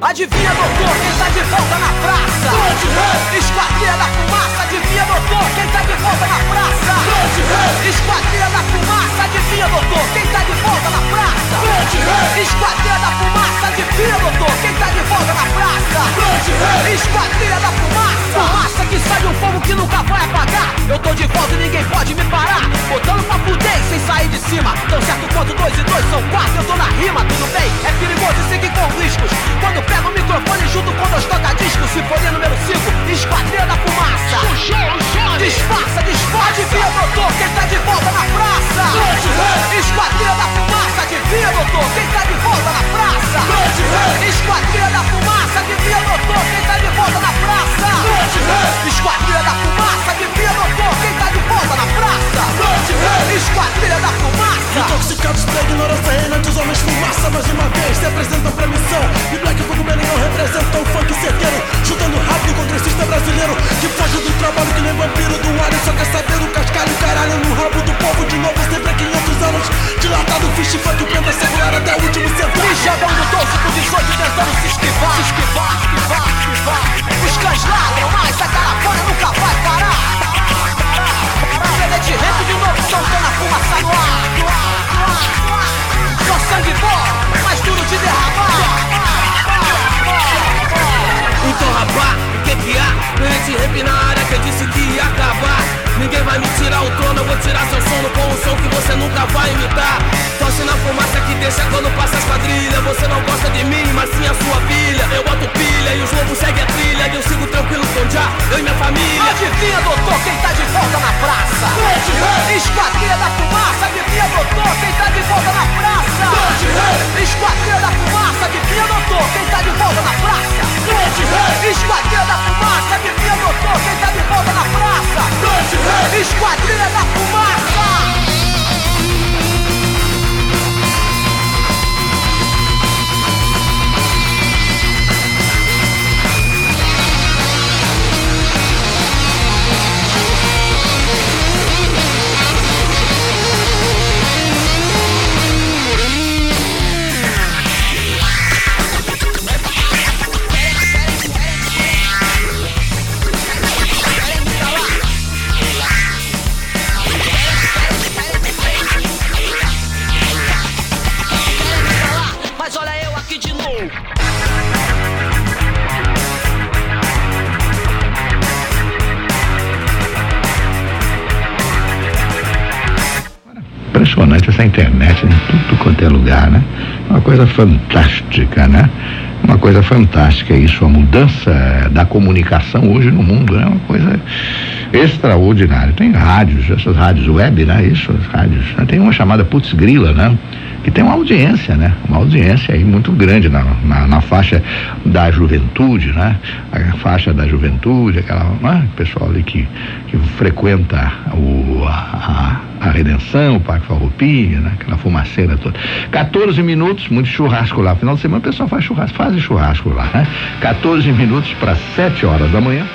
[0.00, 2.48] Adivinha, doutor, quem tá de volta na praça?
[2.54, 3.38] Grande rei!
[3.38, 6.94] Esquadrilha da fumaça, adivinha, doutor, quem tá de volta na praça?
[7.02, 7.90] Grande rei!
[7.90, 11.75] Esquadrilha da fumaça, adivinha, doutor, quem tá de volta na praça?
[11.86, 12.42] Grande rei!
[12.42, 16.00] Esquadrilha da fumaça, adivinha, doutor, quem tá de volta na praça?
[16.18, 16.94] Grande rei!
[16.94, 20.74] Esquadrilha da fumaça, fumaça que sai de um fogo que nunca vai apagar.
[20.88, 22.62] Eu tô de volta e ninguém pode me parar.
[22.88, 24.74] Botando pra fuder sem sair de cima.
[24.90, 27.70] Tão certo quanto dois e dois são quatro, eu tô na rima, tudo bem?
[27.86, 29.30] É perigoso e seguir com riscos.
[29.60, 34.38] Quando pego o microfone junto com dois tocadiscos, sinfonia número 5, esquadrilha da fumaça.
[35.38, 38.82] Disfarça, disfarça, adivinha, doutor, quem tá de volta na praça?
[39.78, 43.38] Esquadrilha da fumaça, adivinha, doutor, quem tá de volta na praça?
[44.26, 47.88] Esquadrilha da fumaça, adivinha, doutor, quem tá de volta na praça?
[48.86, 50.45] Esquadrilha da fumaça, adivinha, doutor,
[51.46, 52.26] de volta na praça?
[53.36, 54.78] Esquadrilha da fumaça.
[54.80, 59.02] Intoxicados pela ignorância reinante, os homens fumaça mais uma vez se apresentam pra missão.
[59.32, 63.88] E Black Fogo não representam o funk certeiro, chutando rápido contra o sistema brasileiro que
[63.88, 67.36] foge do trabalho que nem vampiro do ar e só quer saber o cascalho, caralho
[67.44, 69.66] no rabo do povo de novo, sempre há 500 anos.
[70.00, 72.66] Dilatado, fish funk, planta secular até o último centavo.
[72.66, 76.84] Me jogando 12 por 18 tentando se esquivar, se esquivar, esquivar, esquivar.
[77.20, 80.25] Os cães ladram, mas a caravana nunca vai parar.
[81.86, 83.96] CD rap de novo, soltando a fumaça no ar.
[86.26, 87.04] Só sangue bom,
[87.44, 88.46] mais duro de derramar.
[91.44, 92.90] Então rapá, o que que há?
[93.20, 95.62] Mente rap na área que eu disse que ia acabar.
[95.98, 98.68] Ninguém vai me tirar o trono, eu vou tirar seu sono com um som que
[98.74, 99.98] você nunca vai imitar.
[100.38, 104.10] Tosse na fumaça que deixa quando passa as quadrilhas Você não gosta de mim, mas
[104.10, 105.08] sim a sua filha.
[105.16, 107.08] Eu boto pilha e os lobos seguem a trilha.
[107.08, 109.30] E eu sigo tranquilo com já, eu e minha família.
[109.30, 111.66] Adivinha, doutor, quem tá de volta na praça?
[112.56, 116.26] Esquadrilha da fumaça, adivinha, doutor, quem tá de volta na praça?
[117.22, 120.62] Esquadrilha da fumaça, adivinha, doutor, quem tá de volta na praça?
[121.68, 126.20] Esquadrilha da fumaça, adivinha, doutor, quem tá de volta na praça?
[126.20, 128.25] Esquadrilha da fumaça!
[177.56, 178.88] Fantástica, né?
[179.42, 183.66] Uma coisa fantástica isso, a mudança da comunicação hoje no mundo é né?
[183.66, 184.20] uma coisa
[184.92, 185.92] extraordinária.
[185.94, 187.86] Tem rádios, essas rádios web, né?
[187.86, 188.64] Isso, as rádios.
[188.86, 190.36] Tem uma chamada Putz Grila, né?
[190.86, 191.92] Que tem uma audiência, né?
[192.08, 194.62] Uma audiência aí muito grande na, na, na faixa
[195.04, 196.36] da juventude, né?
[196.70, 198.86] A faixa da juventude, aquela, né?
[198.94, 199.66] pessoal ali que,
[200.06, 204.74] que frequenta o, a, a, Redenção, o Parque Farroupilha, né?
[204.80, 205.76] Aquela fumaceira toda.
[206.12, 207.96] 14 minutos, muito churrasco lá.
[207.96, 210.24] Final de semana o pessoal faz churrasco, faz churrasco lá, né?
[210.60, 212.86] 14 minutos para 7 horas da manhã.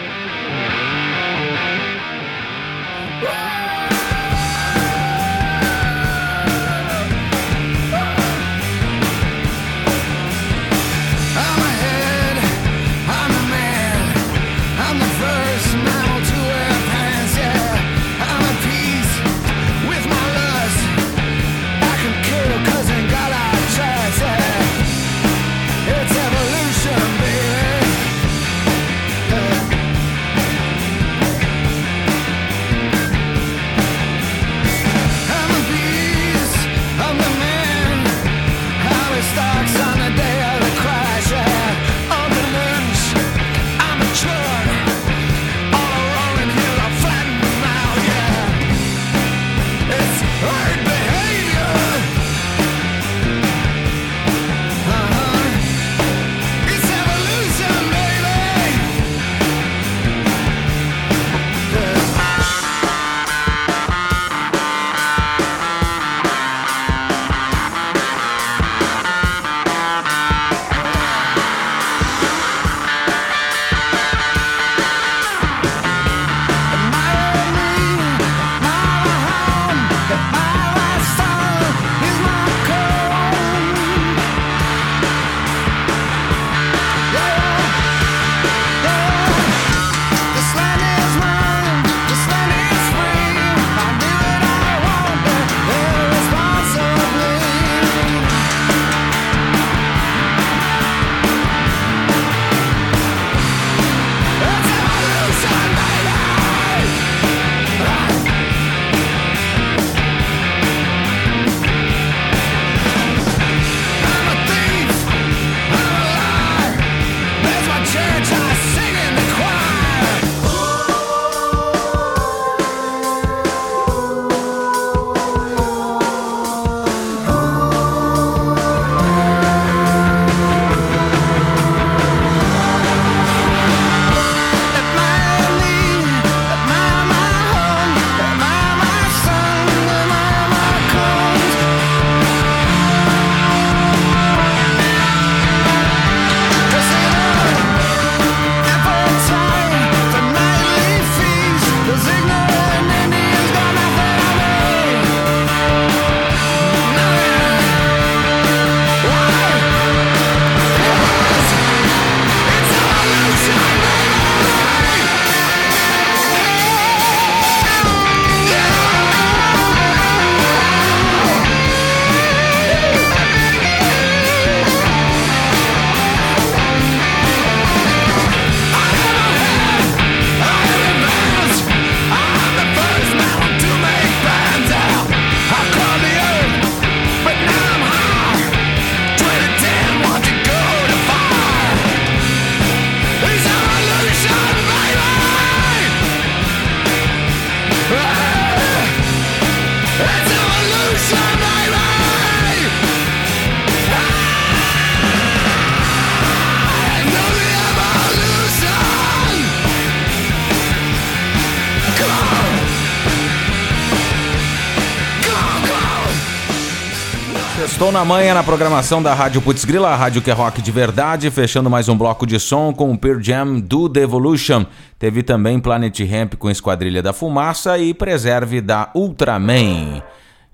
[217.92, 221.30] Na manhã na programação da Rádio Putz Grila, a rádio que é rock de verdade,
[221.30, 224.66] fechando mais um bloco de som com o Pearl Jam do Devolution.
[224.98, 230.02] Teve também Planet Ramp com Esquadrilha da Fumaça e Preserve da Ultraman.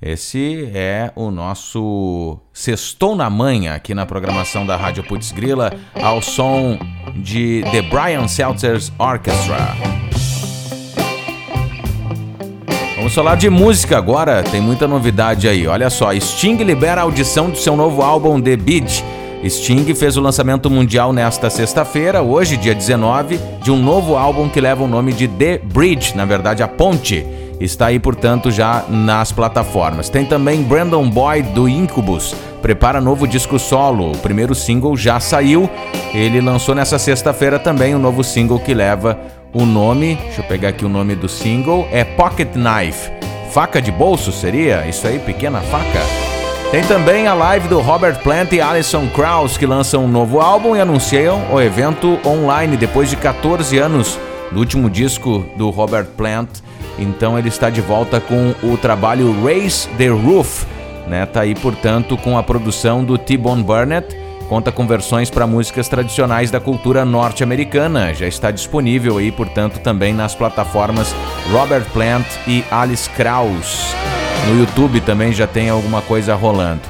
[0.02, 5.72] Esse é o nosso Sextou na Manhã aqui na programação da Rádio Putz Grila,
[6.02, 6.80] ao som
[7.16, 10.07] de The Brian Seltzer's Orchestra.
[13.08, 15.66] Vamos falar de música agora, tem muita novidade aí.
[15.66, 19.02] Olha só, Sting libera a audição do seu novo álbum The Beat.
[19.48, 24.60] Sting fez o lançamento mundial nesta sexta-feira, hoje, dia 19, de um novo álbum que
[24.60, 27.26] leva o nome de The Bridge, na verdade, a ponte.
[27.62, 30.10] Está aí, portanto, já nas plataformas.
[30.10, 32.36] Tem também Brandon Boyd do Incubus.
[32.62, 34.12] Prepara novo disco solo.
[34.12, 35.70] O primeiro single já saiu.
[36.14, 39.18] Ele lançou nessa sexta-feira também o um novo single que leva
[39.54, 43.12] o nome, deixa eu pegar aqui o nome do single, é Pocket Knife.
[43.52, 44.86] Faca de bolso seria?
[44.88, 46.02] Isso aí, pequena faca?
[46.70, 50.76] Tem também a live do Robert Plant e Alison Krauss que lançam um novo álbum
[50.76, 54.20] e anunciam o evento online depois de 14 anos
[54.52, 56.50] do último disco do Robert Plant.
[57.00, 60.66] Então ele está de volta com o trabalho Raise the Roof,
[61.08, 61.26] né?
[61.26, 66.50] Tá aí, portanto, com a produção do T-Bone Burnett conta com versões para músicas tradicionais
[66.50, 68.14] da cultura norte-americana.
[68.14, 71.14] Já está disponível aí, portanto, também nas plataformas
[71.52, 73.94] Robert Plant e Alice Krauss.
[74.48, 76.82] No YouTube também já tem alguma coisa rolando.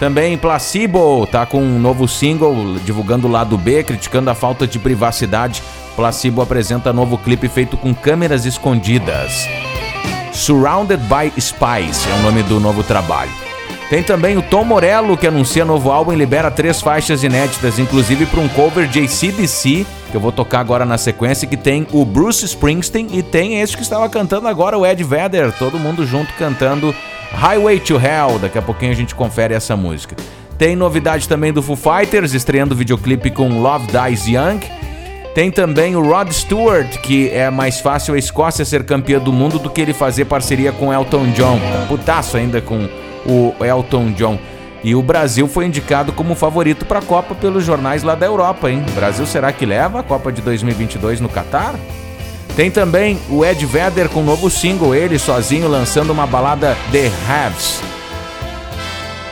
[0.00, 4.78] Também Placebo tá com um novo single divulgando o lado B, criticando a falta de
[4.78, 5.62] privacidade.
[5.94, 9.46] Placebo apresenta novo clipe feito com câmeras escondidas.
[10.32, 13.30] Surrounded by Spies é o nome do novo trabalho.
[13.90, 18.26] Tem também o Tom Morello, que anuncia novo álbum e libera três faixas inéditas, inclusive
[18.26, 22.04] para um cover de ACDC, que eu vou tocar agora na sequência, que tem o
[22.04, 26.32] Bruce Springsteen e tem esse que estava cantando agora, o Ed Vedder, todo mundo junto
[26.34, 26.94] cantando
[27.32, 28.38] Highway to Hell.
[28.38, 30.16] Daqui a pouquinho a gente confere essa música.
[30.56, 34.60] Tem novidade também do Foo Fighters, estreando videoclipe com Love Dies Young.
[35.34, 39.58] Tem também o Rod Stewart, que é mais fácil a Escócia ser campeã do mundo
[39.58, 41.58] do que ele fazer parceria com Elton John.
[41.88, 42.88] Putaço ainda com
[43.26, 44.38] o Elton John.
[44.82, 48.70] E o Brasil foi indicado como favorito para a Copa pelos jornais lá da Europa,
[48.70, 48.84] hein?
[48.94, 51.74] Brasil será que leva a Copa de 2022 no Catar?
[52.54, 57.10] Tem também o Ed Vedder com um novo single, ele sozinho lançando uma balada The
[57.28, 57.80] Haves.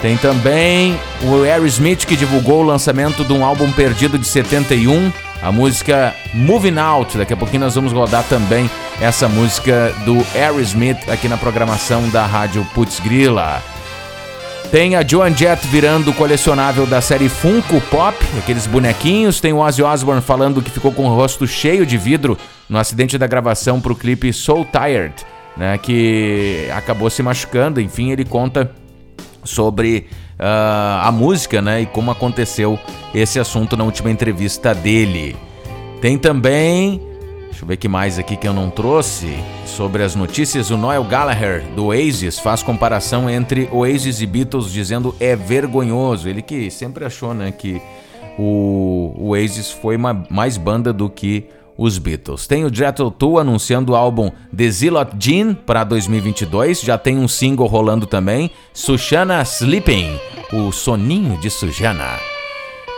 [0.01, 5.53] Tem também o Aerosmith que divulgou o lançamento de um álbum perdido de 71, a
[5.53, 7.16] música Moving Out.
[7.16, 8.68] Daqui a pouquinho nós vamos rodar também
[9.01, 13.62] essa música do Aerosmith aqui na programação da Rádio Putz Grila.
[14.72, 19.38] Tem a Joan Jett virando colecionável da série Funko Pop, aqueles bonequinhos.
[19.38, 22.38] Tem o Ozzy Osbourne falando que ficou com o rosto cheio de vidro
[22.70, 25.12] no acidente da gravação para o clipe Soul Tired,
[25.58, 27.82] né, que acabou se machucando.
[27.82, 28.72] Enfim, ele conta
[29.44, 30.06] sobre
[30.40, 32.78] uh, a música né, e como aconteceu
[33.14, 35.36] esse assunto na última entrevista dele.
[36.00, 36.98] Tem também,
[37.62, 41.04] deixa eu ver que mais aqui que eu não trouxe, sobre as notícias, o Noel
[41.04, 46.28] Gallagher do Oasis faz comparação entre Oasis e Beatles dizendo é vergonhoso.
[46.28, 47.80] Ele que sempre achou né, que
[48.36, 51.46] o Oasis foi uma, mais banda do que
[51.78, 52.48] os Beatles.
[52.48, 57.28] Tem o Jethro Tull anunciando o álbum The Zilot Jean para 2022, já tem um
[57.28, 60.18] single rolando também, Sushana Sleeping,
[60.52, 62.32] o soninho de Sujana.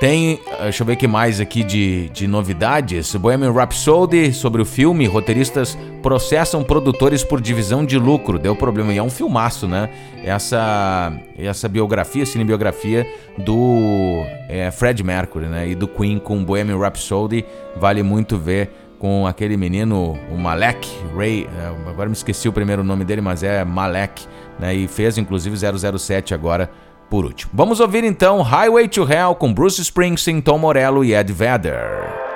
[0.05, 3.17] Tem, deixa eu ver o que mais aqui de, de novidades.
[3.17, 5.07] Bohemian Rhapsody sobre o filme.
[5.07, 8.39] Roteiristas processam produtores por divisão de lucro.
[8.39, 8.93] Deu problema.
[8.93, 9.89] E é um filmaço, né?
[10.23, 15.69] Essa, essa biografia, cinebiografia do é, Fred Mercury, né?
[15.71, 17.43] E do Queen com Bohemian Rhapsody.
[17.75, 20.87] Vale muito ver com aquele menino, o Malek
[21.17, 21.49] Ray.
[21.89, 24.27] Agora me esqueci o primeiro nome dele, mas é Malek.
[24.59, 24.75] Né?
[24.75, 26.71] E fez inclusive 007 agora
[27.15, 27.53] por último.
[27.55, 32.34] Vamos ouvir então Highway to Hell com Bruce Springsteen, Tom Morello e Ed Vedder.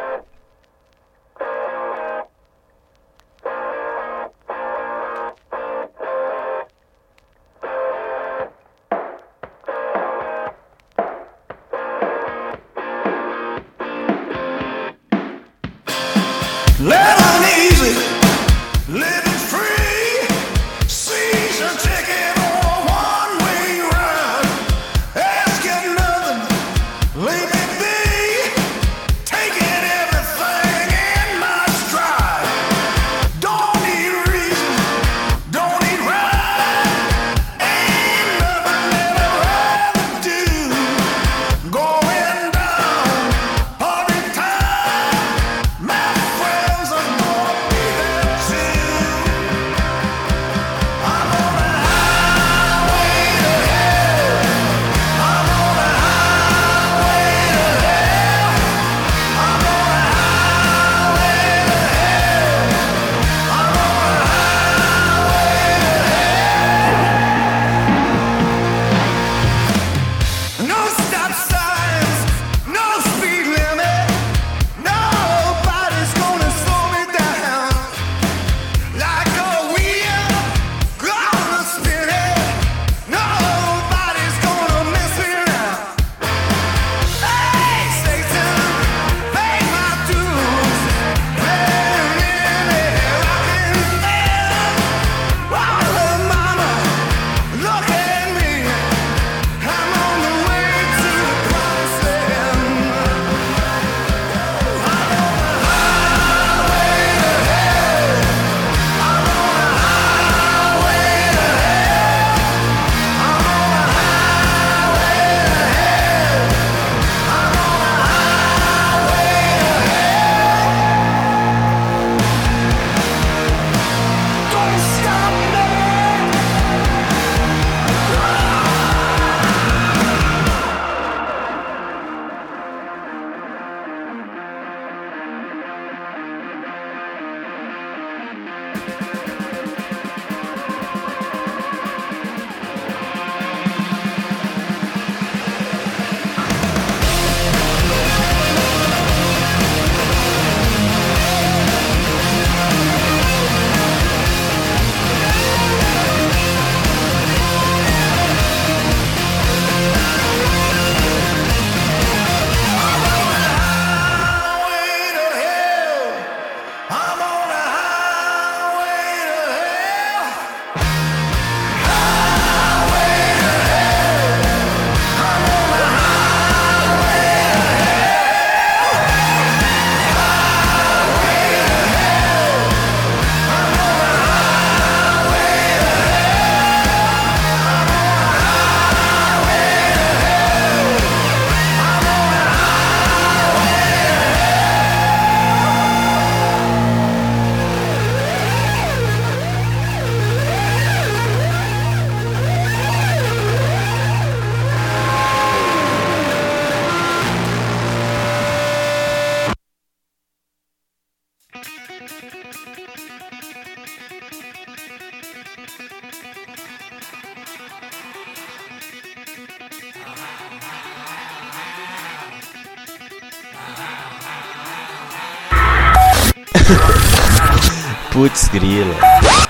[228.19, 229.48] Putz, grila.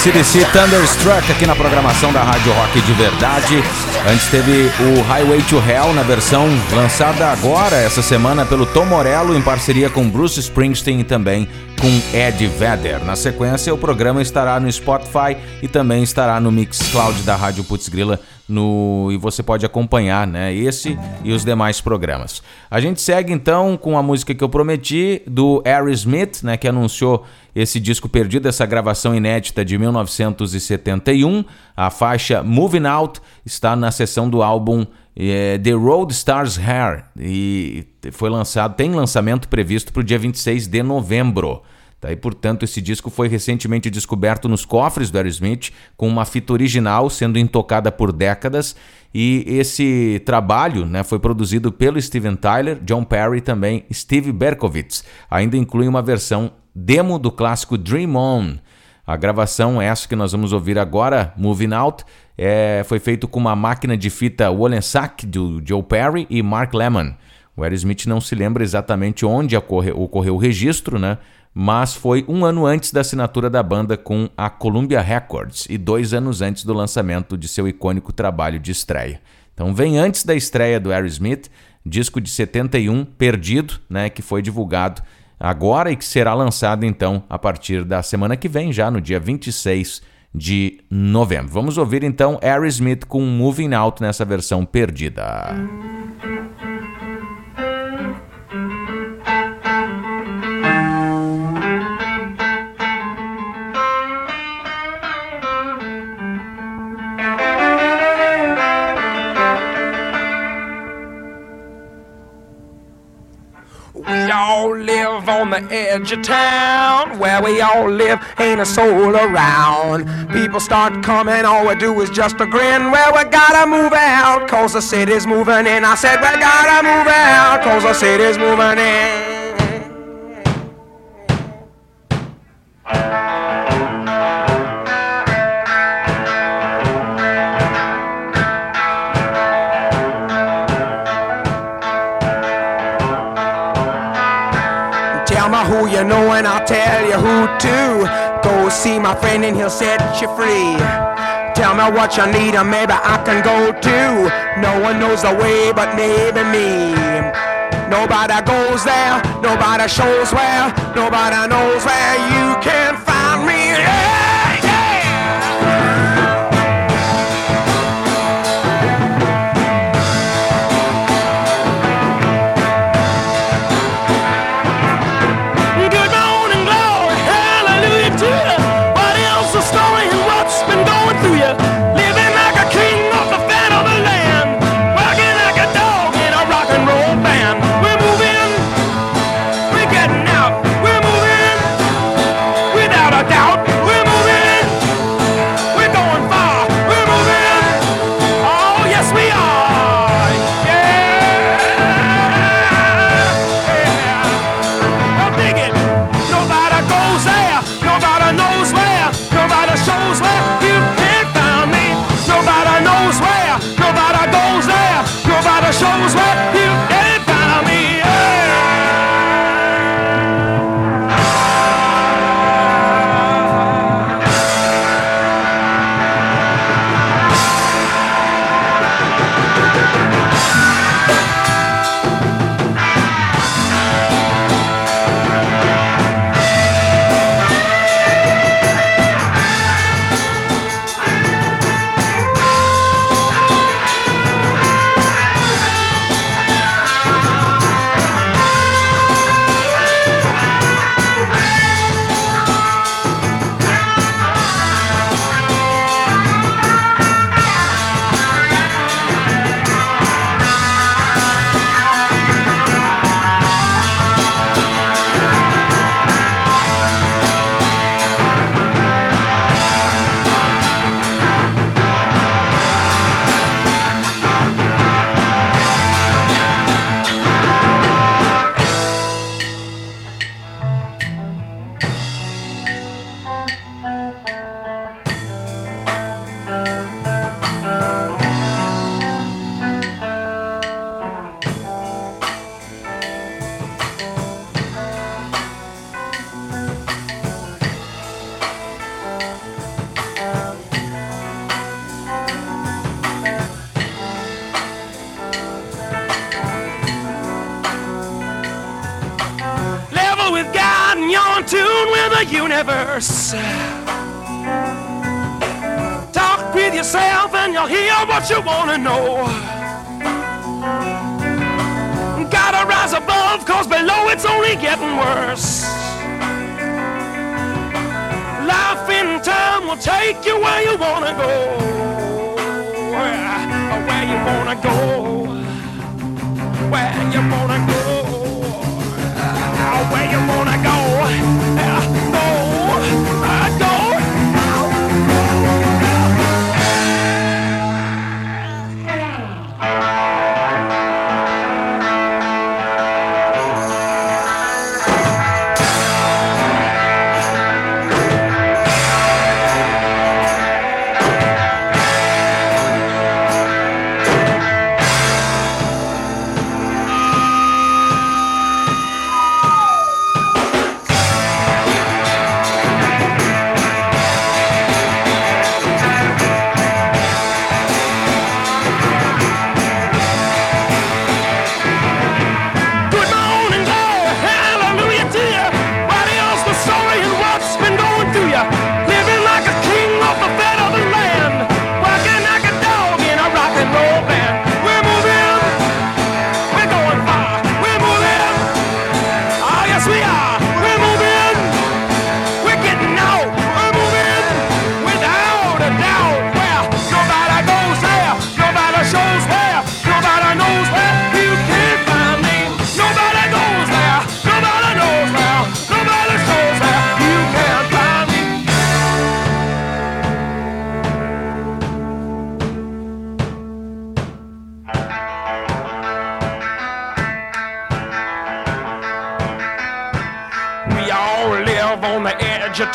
[0.00, 3.62] ACDC Thunderstruck aqui na programação da Rádio Rock de Verdade.
[4.10, 9.36] Antes teve o Highway to Hell na versão lançada agora, essa semana, pelo Tom Morello,
[9.36, 11.46] em parceria com Bruce Springsteen e também
[11.78, 13.04] com Ed Vedder.
[13.04, 17.90] Na sequência, o programa estará no Spotify e também estará no Mixcloud da Rádio Putz
[17.90, 18.18] Grila
[18.48, 20.52] no e você pode acompanhar, né?
[20.52, 22.42] Esse e os demais programas.
[22.70, 26.56] A gente segue então com a música que eu prometi do Aerosmith, né?
[26.56, 31.44] Que anunciou esse disco perdido, essa gravação inédita de 1971.
[31.76, 34.86] A faixa Moving Out está na seção do álbum
[35.16, 40.68] eh, The Road Stars Hair e foi lançado, tem lançamento previsto para o dia 26
[40.68, 41.62] de novembro.
[42.00, 42.10] Tá?
[42.10, 47.10] E, portanto, esse disco foi recentemente descoberto nos cofres do Aerosmith, com uma fita original
[47.10, 48.74] sendo intocada por décadas.
[49.12, 55.04] E esse trabalho né, foi produzido pelo Steven Tyler, John Perry e também Steve Berkovitz.
[55.30, 58.54] Ainda inclui uma versão demo do clássico Dream On.
[59.04, 62.04] A gravação, essa que nós vamos ouvir agora, Moving Out,
[62.38, 67.14] é, foi feito com uma máquina de fita Wollensack do Joe Perry e Mark Lemmon.
[67.56, 71.18] O Aerosmith não se lembra exatamente onde ocorreu, ocorreu o registro, né?
[71.54, 76.14] Mas foi um ano antes da assinatura da banda com a Columbia Records e dois
[76.14, 79.20] anos antes do lançamento de seu icônico trabalho de estreia.
[79.52, 81.50] Então vem antes da estreia do Aerosmith,
[81.84, 85.02] disco de 71, Perdido, né, que foi divulgado
[85.38, 89.18] agora e que será lançado então a partir da semana que vem, já no dia
[89.18, 90.02] 26
[90.34, 91.52] de novembro.
[91.52, 95.54] Vamos ouvir então Aerosmith com Moving Out nessa versão perdida.
[115.70, 117.18] Edge of town.
[117.18, 120.06] Where we all live, ain't a soul around.
[120.30, 122.90] People start coming, all we do is just a grin.
[122.90, 125.84] Well, we gotta move out, cause the city's moving in.
[125.84, 129.29] I said, we gotta move out, cause the city's moving in.
[147.60, 148.40] To.
[148.42, 150.76] Go see my friend and he'll set you free.
[151.54, 154.28] Tell me what you need and maybe I can go too.
[154.60, 156.96] No one knows the way but maybe me.
[157.90, 163.19] Nobody goes there, nobody shows where, nobody knows where you can find
[312.60, 313.32] universe.
[316.12, 319.24] Talk with yourself and you'll hear what you wanna know.
[322.30, 325.64] Gotta rise above, cause below it's only getting worse.
[328.54, 331.32] Life in time will take you where you wanna go.
[332.94, 333.20] Where,
[333.88, 334.76] where you wanna go.
[336.72, 337.82] Where you wanna go.
[339.92, 341.49] Where you wanna Go.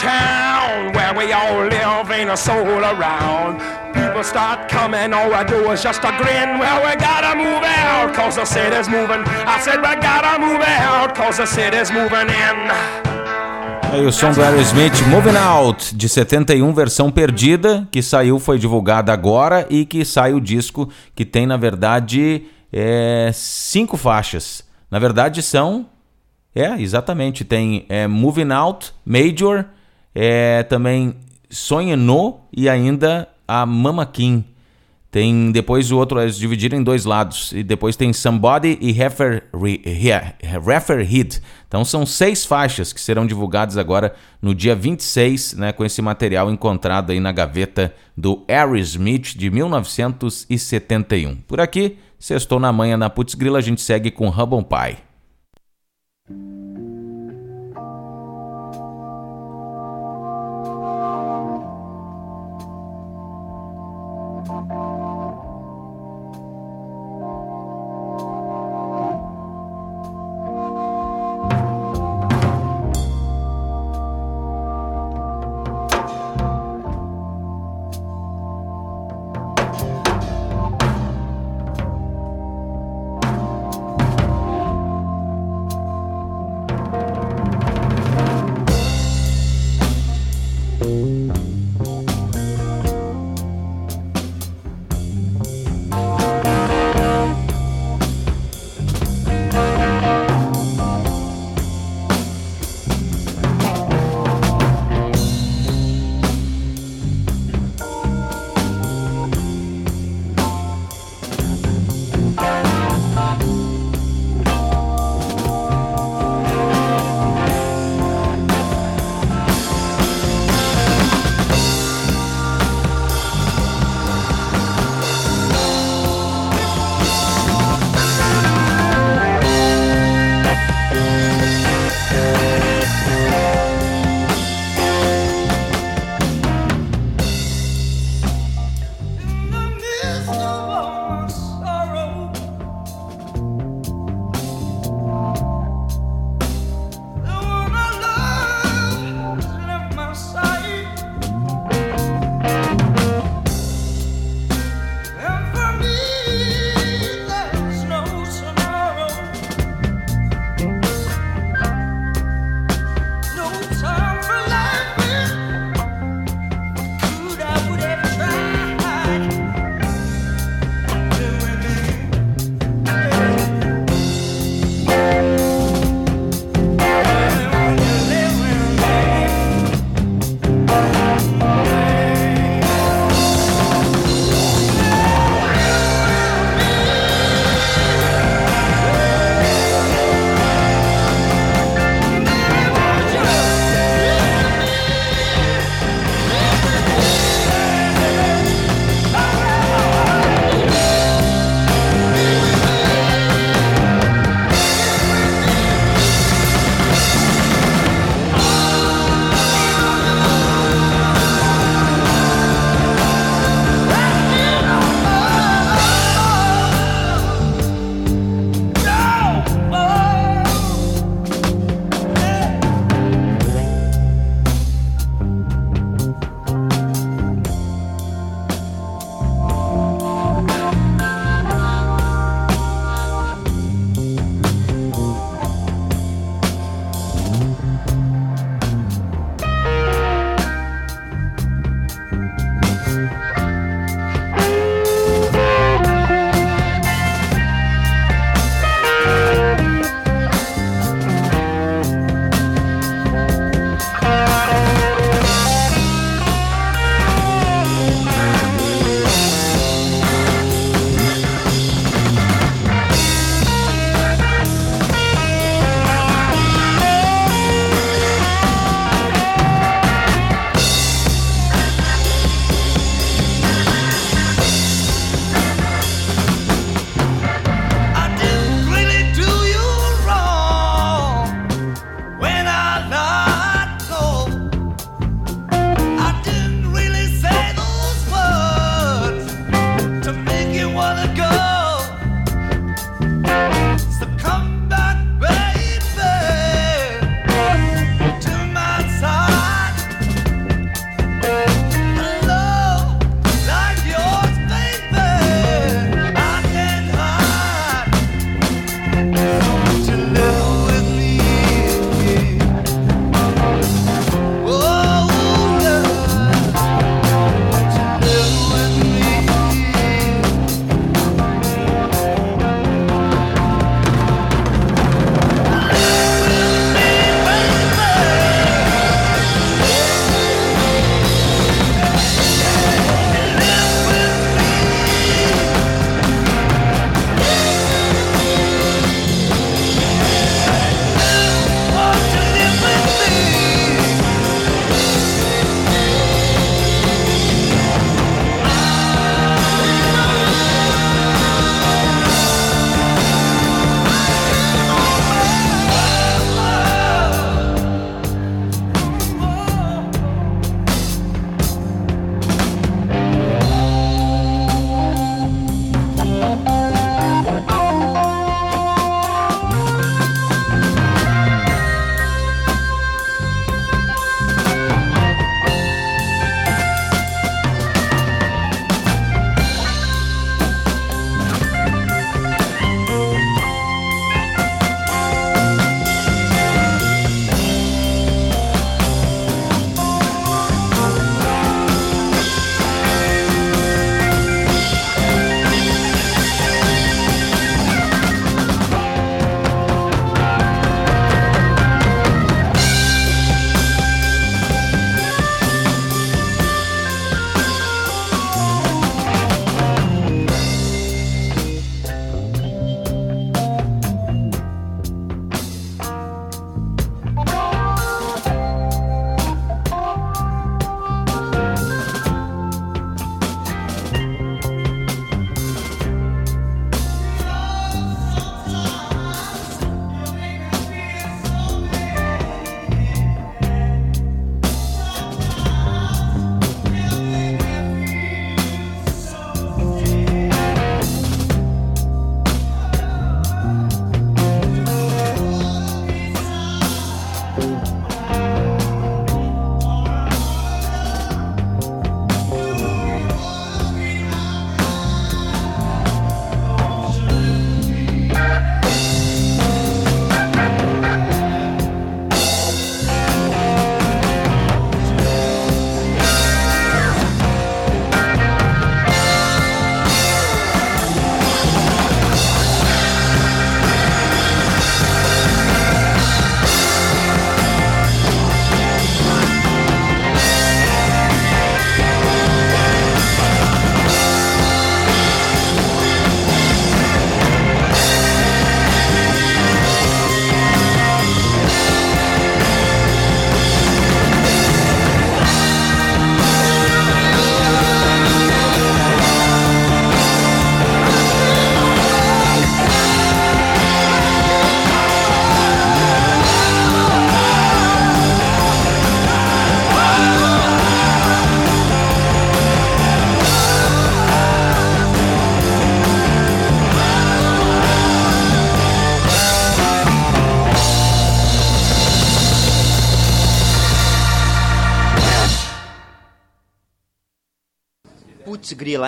[0.05, 0.93] Town.
[0.93, 3.59] Where we all live, ain't a soul around.
[3.93, 6.59] People start coming, all I do is just a grin.
[6.59, 9.23] Well, we gotta move out, cause the city's moving.
[9.47, 13.05] I said we gotta move out, cause the city's moving in.
[13.91, 19.13] Aí o som do Aerosmith Moving Out, de 71, versão perdida, que saiu, foi divulgada
[19.13, 24.63] agora e que sai o disco que tem, na verdade, é, cinco faixas.
[24.91, 25.85] Na verdade, são.
[26.53, 27.45] É, exatamente.
[27.45, 29.65] Tem é, Moving Out, Major,
[30.15, 31.13] é, também
[31.49, 34.45] Sonha No e ainda a Mama King.
[35.11, 37.53] Tem depois o outro, eles dividiram em dois lados.
[37.53, 41.41] E depois tem Somebody e Heifer, Heifer Head.
[41.67, 46.51] Então são seis faixas que serão divulgadas agora no dia 26, né, com esse material
[46.51, 51.37] encontrado aí na gaveta do Aerosmith de 1971.
[51.47, 54.97] Por aqui, sextou na manhã na Putz Grila, a gente segue com Hubble Pie.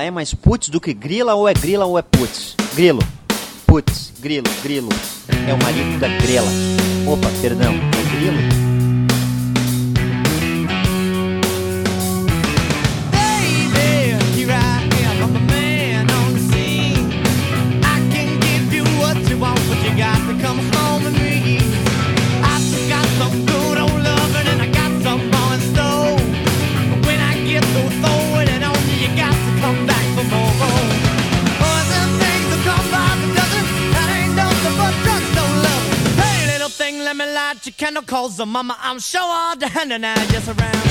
[0.08, 2.56] é mais putz do que grila ou é grila ou é putz?
[2.74, 3.02] Grilo.
[3.66, 4.90] Putz, grilo, grilo.
[5.48, 6.48] É o marido da grela.
[7.06, 8.77] Opa, perdão, é grilo?
[38.18, 38.76] calls her mama.
[38.82, 40.87] I'm sure all done and I just around.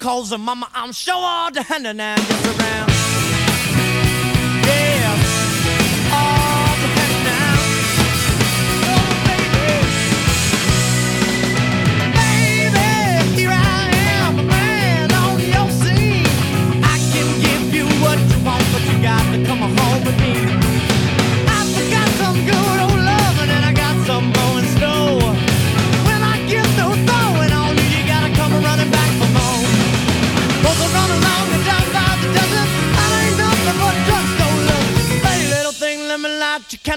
[0.00, 0.68] calls her mama.
[0.74, 2.99] I'm sure all the hand and around.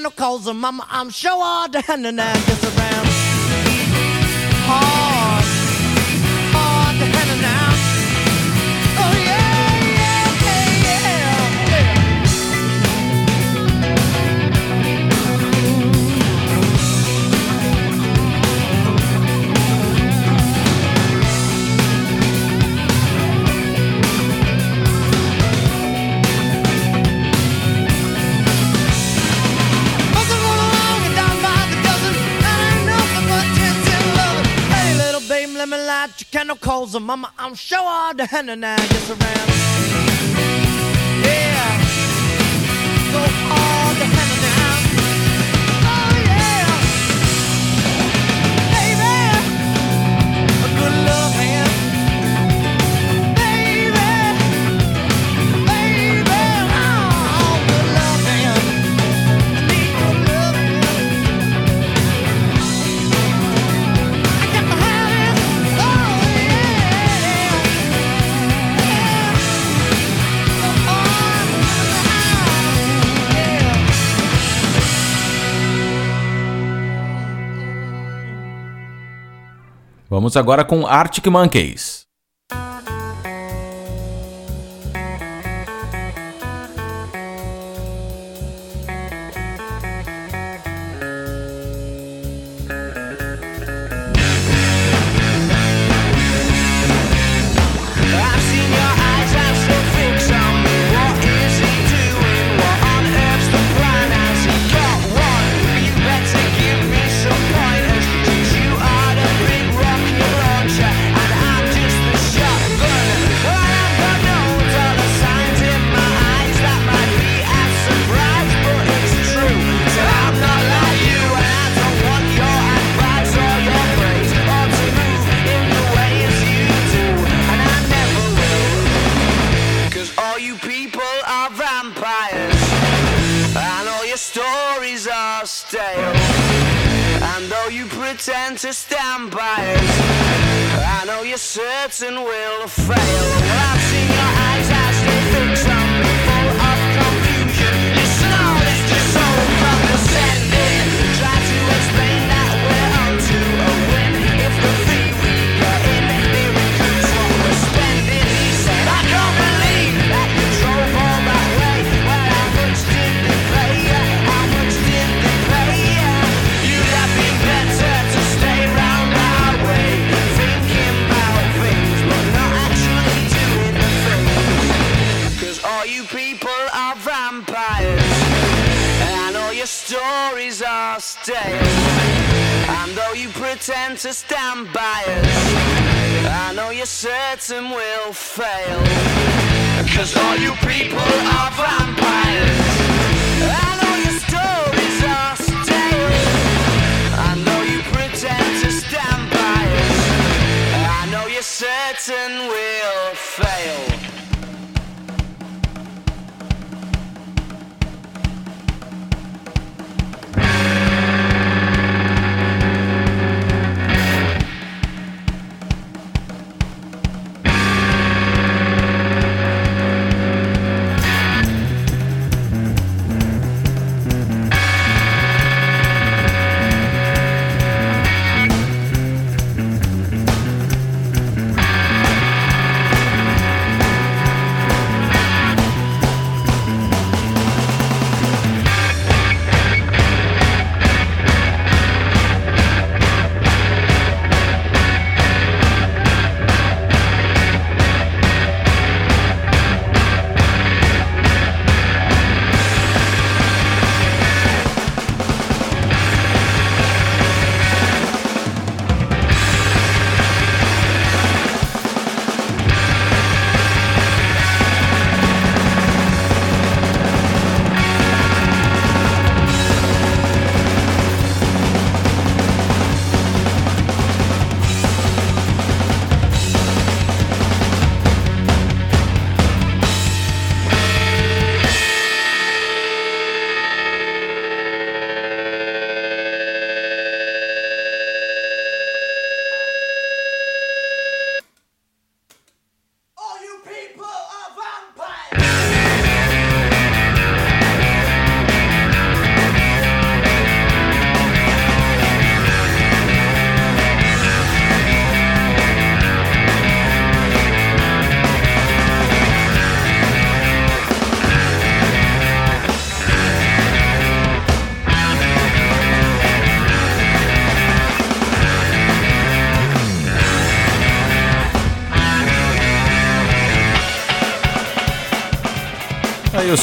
[0.03, 0.85] no calls her mama.
[0.89, 3.07] I'm sure all down and I just around.
[4.67, 5.02] Oh.
[36.31, 39.49] got your calls, and mama, I'm sure the henna now gets around.
[41.25, 41.77] Yeah,
[43.11, 43.19] go
[43.53, 43.82] on.
[80.13, 82.05] Vamos agora com Arctic Monkeys.
[135.95, 137.23] it.
[137.23, 139.81] And though you pretend to stand by it,
[140.99, 142.95] I know you're certain will fail.
[142.97, 146.12] Well, I've seen your eyes as they fix on me.
[180.93, 185.25] And though you pretend to stand by us,
[186.29, 188.77] I know you're certain we'll fail.
[189.95, 190.99] Cause all you people
[191.39, 192.69] are vampires.
[193.41, 196.13] I know your stories are stale.
[197.17, 199.97] I know you pretend to stand by us.
[200.99, 203.92] I know you're certain we'll fail.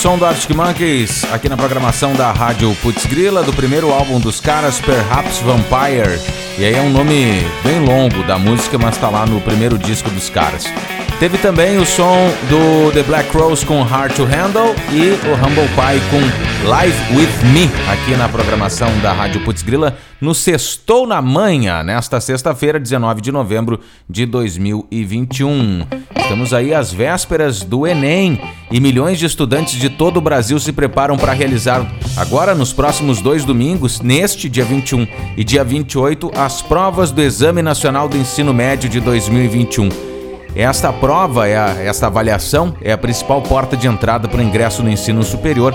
[0.01, 4.41] Som do Arctic Monkeys aqui na programação da Rádio Putz Grila, do primeiro álbum dos
[4.41, 6.19] caras, Perhaps Vampire.
[6.59, 10.09] E aí é um nome bem longo da música, mas tá lá no primeiro disco
[10.09, 10.65] dos caras.
[11.21, 15.69] Teve também o som do The Black Rose com Hard to Handle e o Humble
[15.69, 21.21] Pie com Live With Me aqui na programação da Rádio Putz Grila no Sextou na
[21.21, 25.87] Manhã, nesta sexta-feira, 19 de novembro de 2021.
[26.17, 28.41] Estamos aí às vésperas do Enem
[28.71, 31.87] e milhões de estudantes de todo o Brasil se preparam para realizar
[32.17, 35.07] agora nos próximos dois domingos, neste dia 21
[35.37, 40.10] e dia 28, as provas do Exame Nacional do Ensino Médio de 2021.
[40.55, 44.83] Esta prova, é a, esta avaliação, é a principal porta de entrada para o ingresso
[44.83, 45.75] no ensino superior,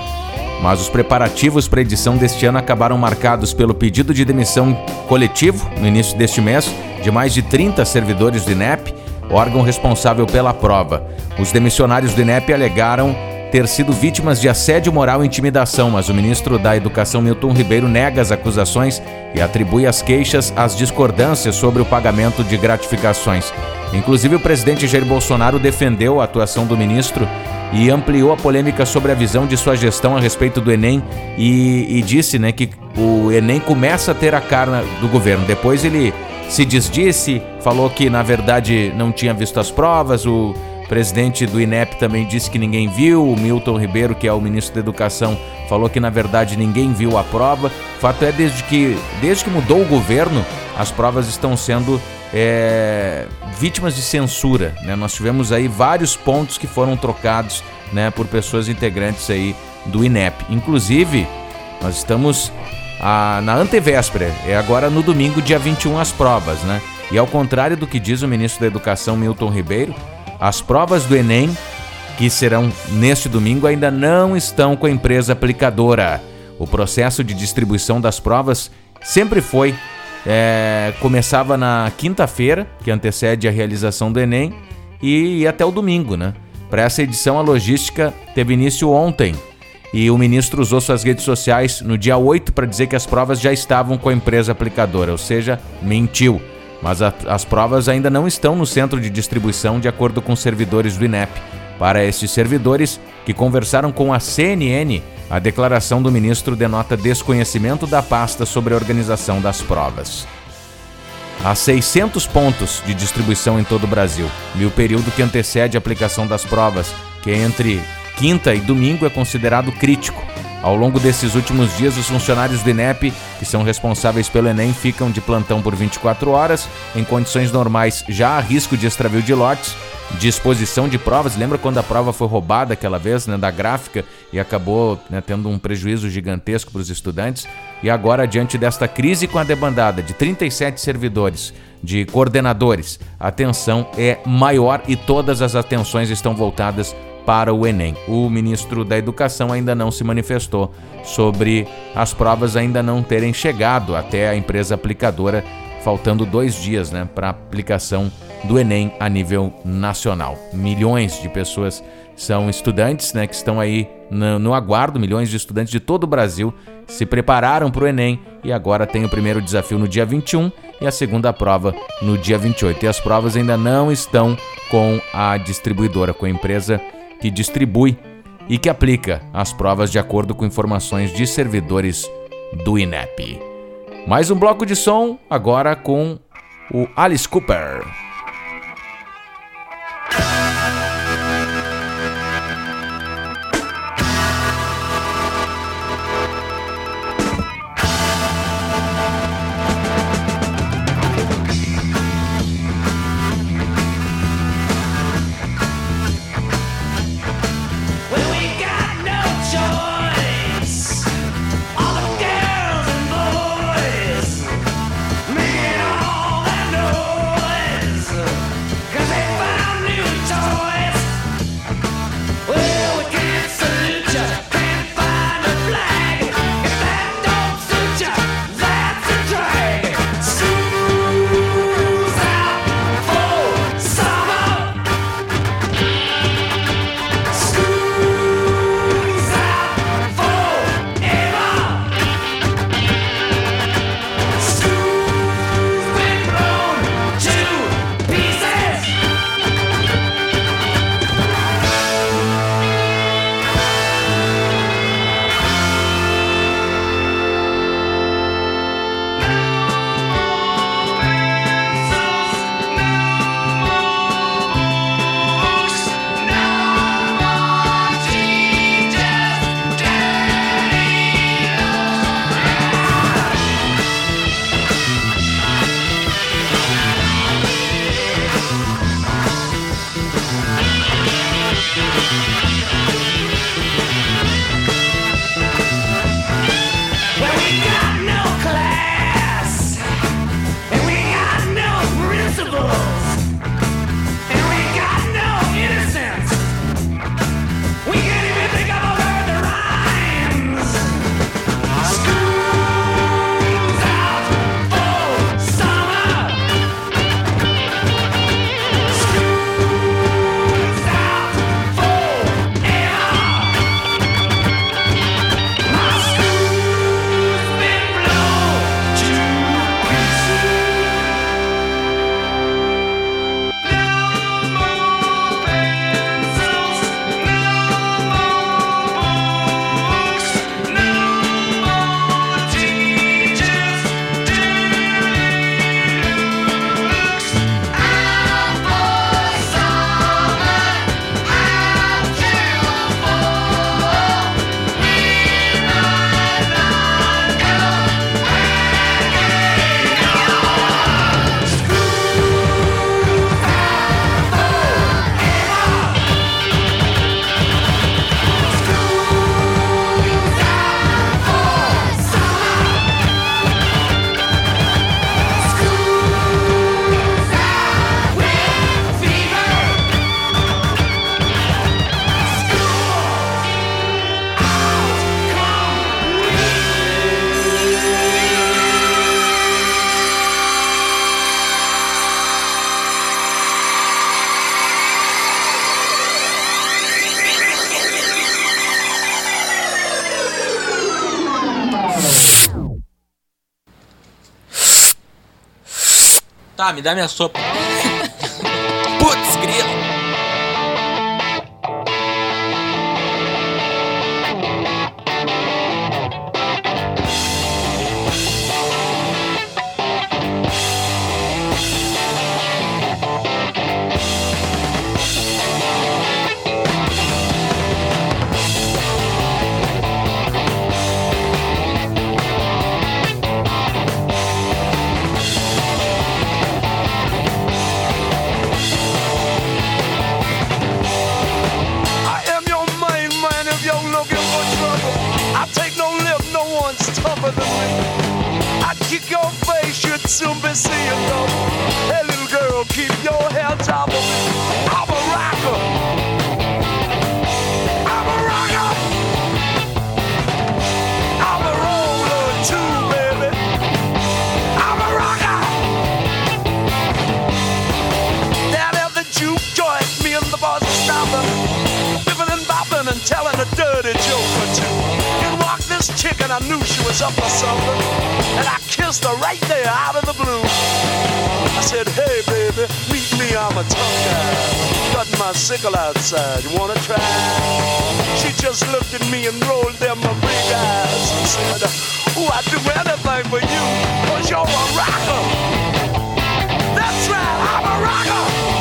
[0.61, 4.73] mas os preparativos para a edição deste ano acabaram marcados pelo pedido de demissão
[5.07, 6.69] coletivo, no início deste mês,
[7.01, 8.93] de mais de 30 servidores do INEP,
[9.29, 11.03] órgão responsável pela prova.
[11.39, 13.15] Os demissionários do INEP alegaram
[13.51, 17.87] ter sido vítimas de assédio moral e intimidação, mas o ministro da Educação Milton Ribeiro
[17.87, 19.01] nega as acusações
[19.33, 23.53] e atribui as queixas às discordâncias sobre o pagamento de gratificações.
[23.97, 27.27] Inclusive, o presidente Jair Bolsonaro defendeu a atuação do ministro
[27.73, 31.03] e ampliou a polêmica sobre a visão de sua gestão a respeito do Enem
[31.37, 35.45] e, e disse né, que o Enem começa a ter a cara do governo.
[35.45, 36.13] Depois ele
[36.49, 40.53] se desdisse, falou que na verdade não tinha visto as provas, o
[40.87, 44.75] presidente do INEP também disse que ninguém viu, o Milton Ribeiro, que é o ministro
[44.75, 45.37] da Educação,
[45.67, 47.67] falou que na verdade ninguém viu a prova.
[47.67, 50.45] O fato é desde que desde que mudou o governo,
[50.77, 51.99] as provas estão sendo
[52.33, 53.25] é,
[53.57, 54.75] vítimas de censura.
[54.83, 54.95] Né?
[54.95, 57.63] Nós tivemos aí vários pontos que foram trocados
[57.93, 59.55] né, por pessoas integrantes aí
[59.85, 60.45] do INEP.
[60.49, 61.27] Inclusive,
[61.81, 62.51] nós estamos
[62.99, 66.61] a, na antevéspera, é agora no domingo, dia 21, as provas.
[66.63, 66.81] Né?
[67.11, 69.95] E ao contrário do que diz o ministro da Educação, Milton Ribeiro,
[70.39, 71.55] as provas do Enem,
[72.17, 76.21] que serão neste domingo, ainda não estão com a empresa aplicadora.
[76.57, 78.71] O processo de distribuição das provas
[79.01, 79.75] sempre foi
[80.25, 84.53] é, começava na quinta-feira, que antecede a realização do Enem,
[85.01, 86.33] e ia até o domingo, né?
[86.69, 89.35] Para essa edição, a logística teve início ontem
[89.93, 93.39] e o ministro usou suas redes sociais no dia 8 para dizer que as provas
[93.39, 96.41] já estavam com a empresa aplicadora, ou seja, mentiu.
[96.85, 100.95] Mas a, as provas ainda não estão no centro de distribuição, de acordo com servidores
[100.95, 101.31] do INEP.
[101.79, 108.03] Para esses servidores que conversaram com a CNN, A declaração do ministro denota desconhecimento da
[108.03, 110.27] pasta sobre a organização das provas.
[111.43, 115.79] Há 600 pontos de distribuição em todo o Brasil, e o período que antecede a
[115.79, 116.93] aplicação das provas,
[117.23, 117.81] que é entre
[118.17, 120.23] quinta e domingo, é considerado crítico.
[120.65, 125.11] Ao longo desses últimos dias, os funcionários do INEP, que são responsáveis pelo Enem, ficam
[125.11, 126.67] de plantão por 24 horas.
[126.95, 129.75] Em condições normais, já há risco de extravio de lotes,
[130.17, 131.37] de exposição de provas.
[131.37, 135.47] Lembra quando a prova foi roubada aquela vez, né, da gráfica, e acabou né, tendo
[135.49, 137.47] um prejuízo gigantesco para os estudantes?
[137.83, 143.87] E agora, diante desta crise com a debandada de 37 servidores, de coordenadores, a atenção
[143.95, 146.95] é maior e todas as atenções estão voltadas
[147.25, 147.95] para o Enem.
[148.07, 150.71] O ministro da Educação ainda não se manifestou
[151.03, 155.43] sobre as provas ainda não terem chegado até a empresa aplicadora,
[155.83, 158.11] faltando dois dias né, para a aplicação
[158.43, 160.37] do Enem a nível nacional.
[160.53, 161.83] Milhões de pessoas
[162.15, 166.07] são estudantes né, que estão aí no, no aguardo, milhões de estudantes de todo o
[166.07, 166.53] Brasil
[166.87, 170.87] se prepararam para o Enem e agora tem o primeiro desafio no dia 21 e
[170.87, 172.85] a segunda prova no dia 28.
[172.85, 174.37] E as provas ainda não estão
[174.69, 176.79] com a distribuidora, com a empresa
[177.19, 177.97] que distribui
[178.47, 182.09] e que aplica as provas de acordo com informações de servidores
[182.63, 183.39] do INEP.
[184.07, 186.19] Mais um bloco de som agora com
[186.71, 187.83] o Alice Cooper.
[396.65, 397.54] Tá, me dá minha sopa.
[439.15, 440.84] your face should soon be seen.
[466.05, 467.81] Chick and I knew she was up for something,
[468.37, 470.43] and I kissed her right there out of the blue.
[471.57, 474.93] I said, Hey baby, meet me, I'm a tough guy.
[474.93, 477.01] Cutting my sickle outside, you wanna try?
[478.21, 481.61] She just looked at me and rolled them her big eyes and said,
[482.17, 483.63] Oh, I'd do anything for you,
[484.07, 485.21] cause you're a rocker.
[486.77, 488.54] That's right, I'm a rocker.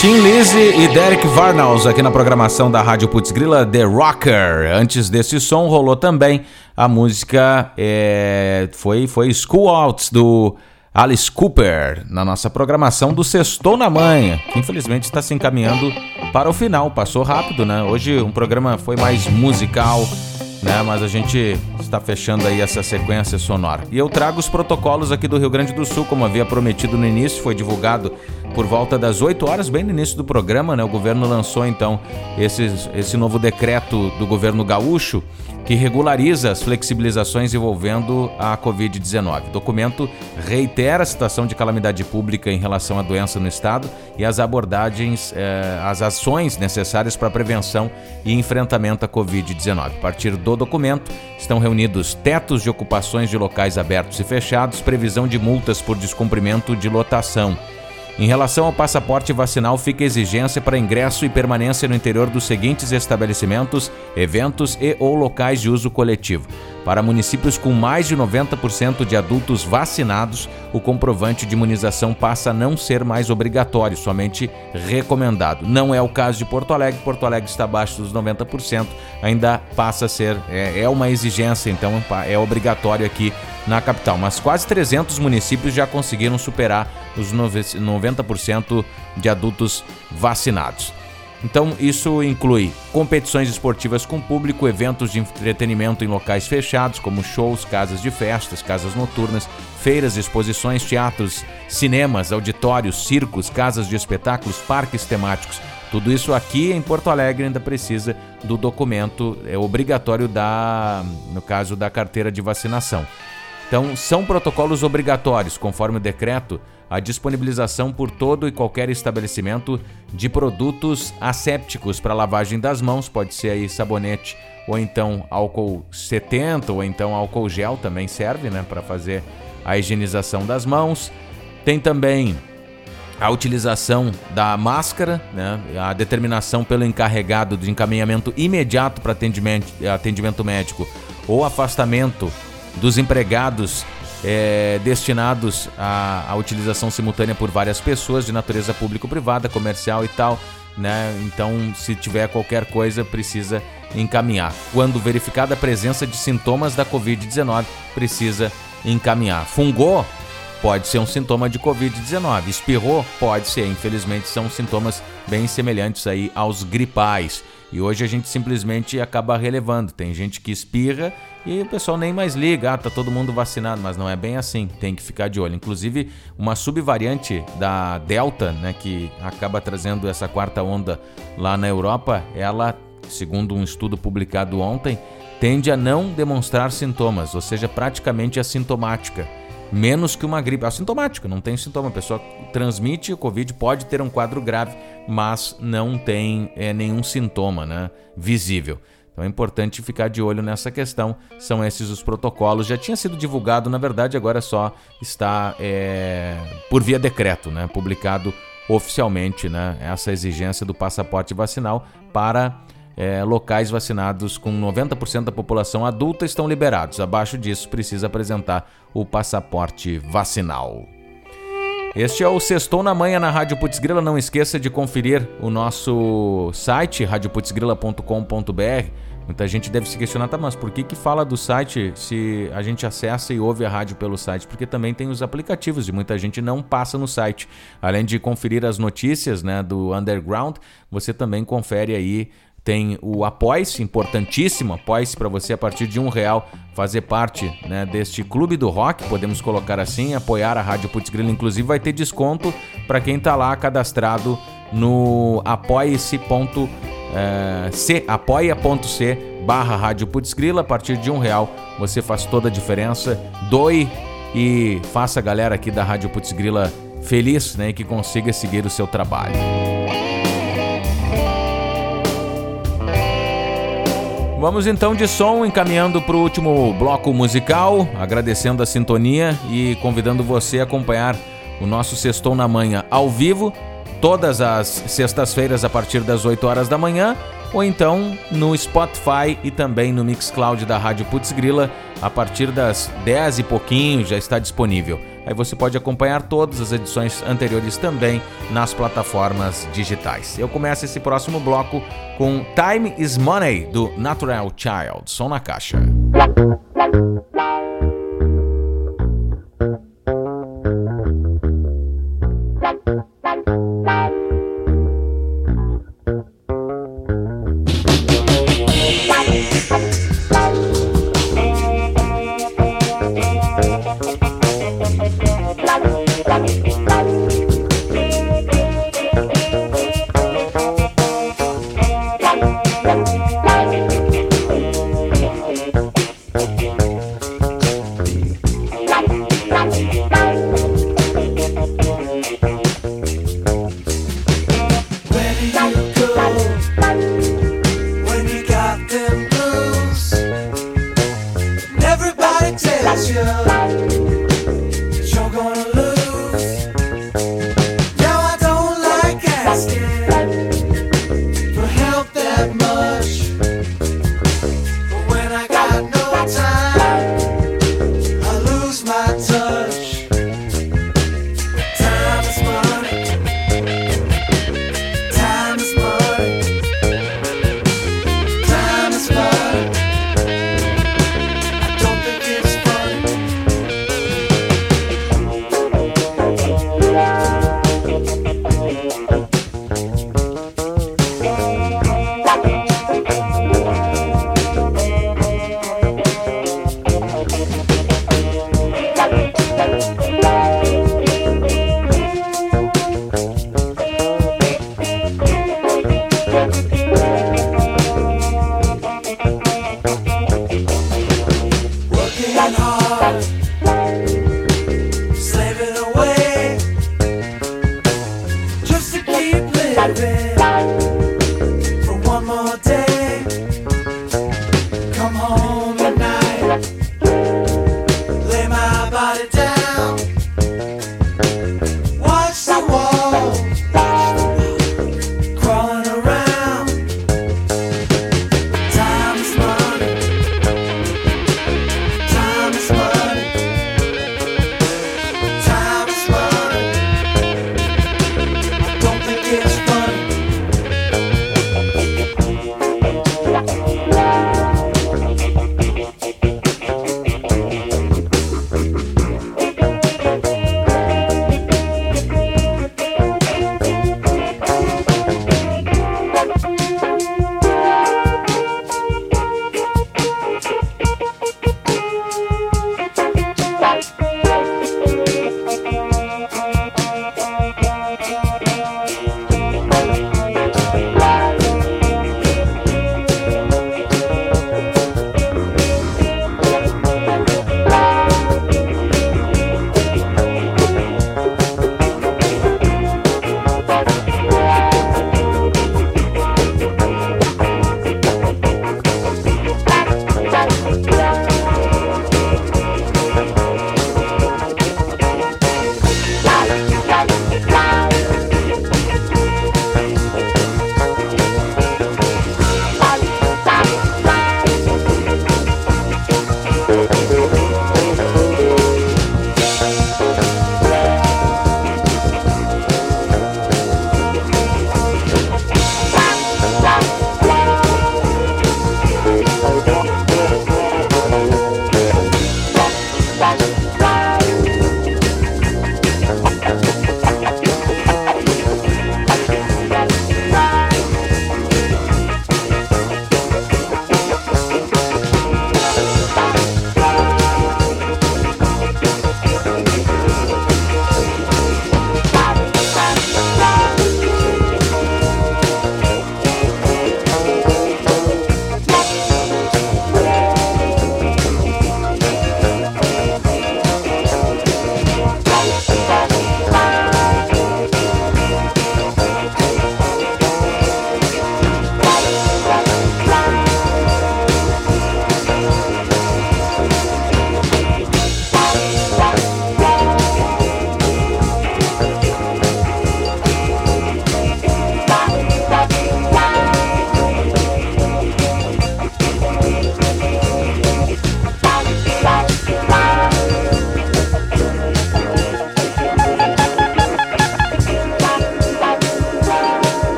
[0.00, 4.74] Tim Lizzy e Derek Varnals aqui na programação da Rádio Putz Grila The Rocker.
[4.74, 6.40] Antes desse som rolou também
[6.74, 10.56] a música é, foi foi School Outs do
[10.94, 15.92] Alice Cooper na nossa programação do Sextou na Manhã, que infelizmente está se encaminhando
[16.32, 16.90] para o final.
[16.92, 17.82] Passou rápido, né?
[17.82, 20.08] Hoje um programa foi mais musical,
[20.62, 20.82] né?
[20.82, 23.84] Mas a gente está fechando aí essa sequência sonora.
[23.90, 27.06] E eu trago os protocolos aqui do Rio Grande do Sul, como havia prometido no
[27.06, 28.12] início, foi divulgado
[28.54, 30.82] por volta das 8 horas, bem no início do programa, né?
[30.82, 32.00] O governo lançou então
[32.36, 35.22] esse, esse novo decreto do governo gaúcho
[35.70, 39.50] que regulariza as flexibilizações envolvendo a Covid-19.
[39.50, 40.10] O documento
[40.44, 43.88] reitera a situação de calamidade pública em relação à doença no Estado
[44.18, 47.88] e as abordagens, eh, as ações necessárias para prevenção
[48.24, 49.86] e enfrentamento à Covid-19.
[49.86, 55.28] A partir do documento, estão reunidos tetos de ocupações de locais abertos e fechados, previsão
[55.28, 57.56] de multas por descumprimento de lotação.
[58.18, 62.92] Em relação ao passaporte vacinal, fica exigência para ingresso e permanência no interior dos seguintes
[62.92, 66.46] estabelecimentos, eventos e ou locais de uso coletivo.
[66.90, 72.52] Para municípios com mais de 90% de adultos vacinados, o comprovante de imunização passa a
[72.52, 75.64] não ser mais obrigatório, somente recomendado.
[75.64, 76.98] Não é o caso de Porto Alegre.
[77.04, 78.88] Porto Alegre está abaixo dos 90%,
[79.22, 83.32] ainda passa a ser, é, é uma exigência, então é obrigatório aqui
[83.68, 84.18] na capital.
[84.18, 88.84] Mas quase 300 municípios já conseguiram superar os 90%
[89.16, 90.92] de adultos vacinados.
[91.42, 97.64] Então, isso inclui competições esportivas com público, eventos de entretenimento em locais fechados, como shows,
[97.64, 99.48] casas de festas, casas noturnas,
[99.80, 105.60] feiras, exposições, teatros, cinemas, auditórios, circos, casas de espetáculos, parques temáticos.
[105.90, 108.14] Tudo isso aqui em Porto Alegre ainda precisa
[108.44, 111.02] do documento é obrigatório da,
[111.32, 113.06] no caso da carteira de vacinação.
[113.66, 116.60] Então, são protocolos obrigatórios, conforme o decreto,
[116.90, 119.80] a disponibilização por todo e qualquer estabelecimento
[120.12, 124.36] de produtos assépticos para lavagem das mãos, pode ser aí sabonete
[124.66, 129.22] ou então álcool 70 ou então álcool gel também serve, né, para fazer
[129.64, 131.12] a higienização das mãos.
[131.64, 132.36] Tem também
[133.20, 140.44] a utilização da máscara, né, a determinação pelo encarregado de encaminhamento imediato para atendimento, atendimento
[140.44, 140.88] médico
[141.28, 142.32] ou afastamento
[142.80, 143.84] dos empregados
[144.24, 150.38] é, destinados à, à, utilização simultânea por várias pessoas de natureza público-privada, comercial e tal.
[150.76, 151.12] Né?
[151.24, 153.62] Então, se tiver qualquer coisa, precisa
[153.94, 154.52] encaminhar.
[154.72, 157.64] Quando verificada a presença de sintomas da Covid-19,
[157.94, 158.52] precisa
[158.84, 159.44] encaminhar.
[159.46, 160.06] Fungou?
[160.62, 162.48] Pode ser um sintoma de Covid-19.
[162.48, 163.04] Espirrou?
[163.18, 163.66] Pode ser.
[163.66, 167.42] Infelizmente, são sintomas bem semelhantes aí aos gripais.
[167.72, 169.92] E hoje a gente simplesmente acaba relevando.
[169.92, 171.12] Tem gente que espirra
[171.44, 174.36] e o pessoal nem mais liga, ah, tá todo mundo vacinado, mas não é bem
[174.36, 175.54] assim, tem que ficar de olho.
[175.54, 181.00] Inclusive, uma subvariante da Delta, né, que acaba trazendo essa quarta onda
[181.38, 182.76] lá na Europa, ela,
[183.08, 184.98] segundo um estudo publicado ontem,
[185.40, 189.26] tende a não demonstrar sintomas, ou seja, praticamente assintomática.
[189.72, 191.88] Menos que uma gripe assintomática, não tem sintoma.
[191.88, 192.18] A pessoa
[192.52, 194.76] transmite o Covid, pode ter um quadro grave,
[195.08, 198.78] mas não tem é, nenhum sintoma né, visível.
[199.20, 201.14] Então é importante ficar de olho nessa questão.
[201.38, 202.66] São esses os protocolos.
[202.66, 206.38] Já tinha sido divulgado, na verdade, agora só está é,
[206.70, 207.66] por via decreto, né?
[207.66, 208.32] Publicado
[208.66, 209.76] oficialmente, né?
[209.78, 212.62] Essa exigência do passaporte vacinal para
[212.96, 216.98] é, locais vacinados com 90% da população adulta estão liberados.
[216.98, 220.86] Abaixo disso, precisa apresentar o passaporte vacinal.
[221.94, 224.00] Este é o Sextou na Manhã na Rádio Putzgrila.
[224.00, 230.56] Não esqueça de conferir o nosso site, radioputzgrila.com.br Muita gente deve se questionar, tá, mas
[230.56, 234.18] por que que fala do site se a gente acessa e ouve a rádio pelo
[234.18, 234.46] site?
[234.46, 237.48] Porque também tem os aplicativos e muita gente não passa no site.
[237.80, 240.56] Além de conferir as notícias né, do Underground,
[240.90, 242.30] você também confere aí
[242.62, 247.86] tem o Apoice, importantíssimo, Apoice para você a partir de um real fazer parte né,
[247.86, 251.92] deste clube do rock, podemos colocar assim, apoiar a Rádio Putz Grila, inclusive vai ter
[251.92, 252.52] desconto
[252.86, 254.38] para quem está lá cadastrado
[254.72, 256.68] no apoia-se.com
[257.14, 260.60] é, c, apoia.c barra Rádio Putzgrila.
[260.60, 263.20] A partir de um real você faz toda a diferença.
[263.48, 263.88] Doe
[264.34, 266.72] e faça a galera aqui da Rádio Putzgrila
[267.02, 269.34] feliz né, e que consiga seguir o seu trabalho.
[274.38, 280.22] Vamos então de som, encaminhando para o último bloco musical, agradecendo a sintonia e convidando
[280.22, 281.14] você a acompanhar
[281.60, 283.52] o nosso Sextou na Manhã ao vivo
[284.00, 287.16] todas as sextas-feiras a partir das 8 horas da manhã,
[287.52, 291.70] ou então no Spotify e também no Mixcloud da Rádio Putz Grila
[292.00, 295.00] a partir das 10 e pouquinho já está disponível.
[295.26, 300.38] Aí você pode acompanhar todas as edições anteriores também nas plataformas digitais.
[300.38, 301.82] Eu começo esse próximo bloco
[302.16, 305.02] com Time is Money do Natural Child.
[305.04, 305.78] Som na caixa.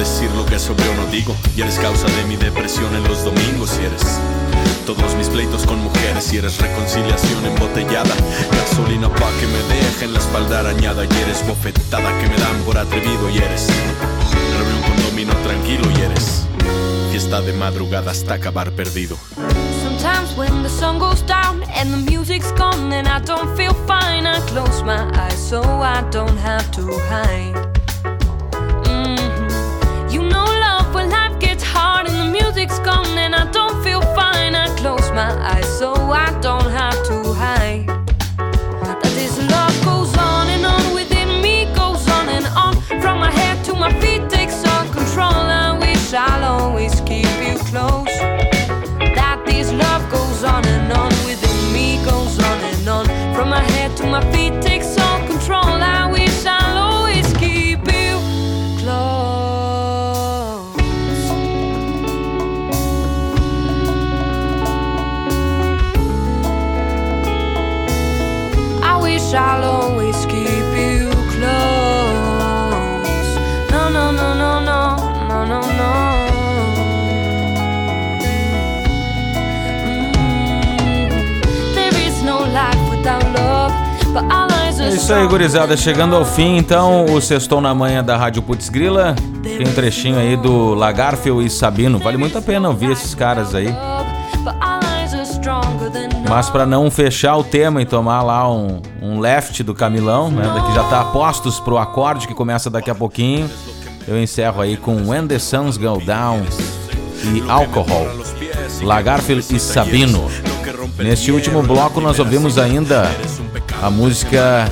[0.00, 1.36] Decir lo que sobre o no digo.
[1.56, 3.78] Y eres causa de mi depresión en los domingos.
[3.80, 4.02] Y eres
[4.86, 6.32] todos mis pleitos con mujeres.
[6.32, 8.14] Y eres reconciliación embotellada.
[8.50, 11.04] Gasolina pa' que me dejen la espalda arañada.
[11.04, 13.28] Y eres bofetada que me dan por atrevido.
[13.30, 13.66] Y eres
[14.56, 16.46] reunión camino tranquilo y eres
[17.10, 19.16] fiesta de madrugada hasta acabar perdido.
[19.82, 24.26] Sometimes when the sun goes down and the music's gone and I don't feel fine,
[24.26, 27.69] I close my eyes so I don't have to hide.
[32.52, 36.69] Music's gone and I don't feel fine, I close my eyes so I don't
[84.80, 85.76] É isso aí, gurizada.
[85.76, 89.14] Chegando ao fim, então, o Sextou na Manhã da Rádio Putz Grila.
[89.42, 91.98] Tem um trechinho aí do Lagarfel e Sabino.
[91.98, 93.74] Vale muito a pena ouvir esses caras aí.
[96.28, 100.50] Mas pra não fechar o tema e tomar lá um, um left do Camilão, né?
[100.54, 103.50] Daqui já tá a postos pro acorde que começa daqui a pouquinho.
[104.06, 106.42] Eu encerro aí com When the Suns Go Down
[107.24, 108.06] e Alcohol.
[108.82, 110.49] Lagarfel e Sabino.
[110.98, 113.10] Neste último bloco nós ouvimos ainda
[113.82, 114.70] a música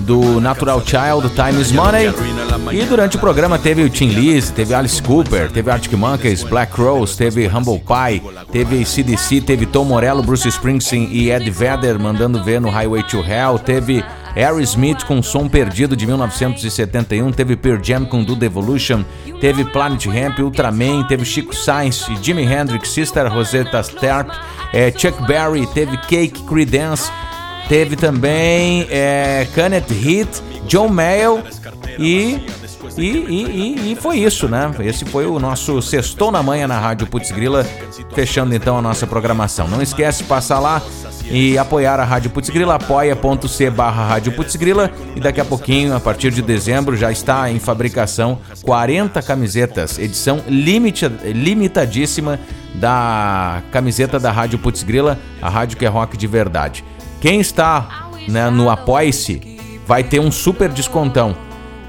[0.00, 2.06] do Natural Child, Time is Money.
[2.72, 6.72] E durante o programa teve o Tim Lizzy, teve Alice Cooper, teve Arctic Monkeys, Black
[6.80, 12.42] Rose, teve Humble Pie, teve CDC, teve Tom Morello, Bruce Springsteen e Ed Vedder mandando
[12.42, 14.04] ver no Highway to Hell, teve
[14.36, 19.04] Aerosmith com Som Perdido de 1971, teve Pearl Jam com Do Devolution,
[19.40, 24.30] teve Planet Hemp, Ultraman, teve Chico Sainz e Jimi Hendrix, Sister Rosetta Stark,
[24.72, 27.10] eh, Chuck Berry, teve Cake, Creedence,
[27.70, 31.40] Teve também é, Canet Hit, John Mayle
[32.00, 32.44] e
[32.96, 34.70] e, e, e, e foi isso, né?
[34.80, 37.64] Esse foi o nosso Sextou na Manhã na Rádio Putz Grila,
[38.14, 39.68] fechando então a nossa programação.
[39.68, 40.82] Não esquece de passar lá
[41.30, 45.94] e apoiar a Rádio Putz Grila, apoia.c barra Rádio Putz Grila e daqui a pouquinho,
[45.94, 52.38] a partir de dezembro, já está em fabricação 40 camisetas, edição limita, limitadíssima
[52.74, 56.84] da camiseta da Rádio Putz Grila, a rádio que é rock de verdade.
[57.20, 61.36] Quem está né, no Apoie-se vai ter um super descontão.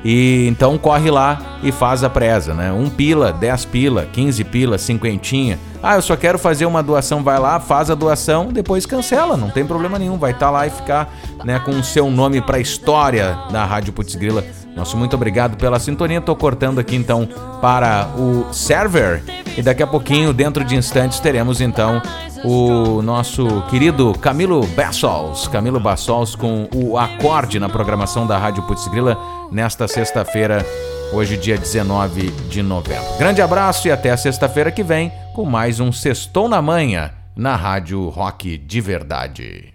[0.03, 2.71] E então corre lá e faz a presa, né?
[2.71, 5.59] Um pila, 10 pila, 15 pila, cinquentinha.
[5.83, 9.49] Ah, eu só quero fazer uma doação, vai lá, faz a doação, depois cancela, não
[9.49, 11.11] tem problema nenhum, vai estar lá e ficar,
[11.43, 14.43] né, com o seu nome para a história da Rádio Putz Grila.
[14.75, 16.21] Nosso muito obrigado pela sintonia.
[16.21, 17.27] Tô cortando aqui então
[17.61, 19.23] para o server
[19.57, 22.01] e daqui a pouquinho, dentro de instantes, teremos então
[22.43, 28.87] o nosso querido Camilo Bassols, Camilo Bassols com o acorde na programação da Rádio Putz
[28.87, 29.17] Grila
[29.51, 30.65] nesta sexta-feira,
[31.11, 33.17] hoje dia 19 de novembro.
[33.17, 38.07] Grande abraço e até sexta-feira que vem com mais um Sextou na Manhã na Rádio
[38.09, 39.70] Rock de Verdade.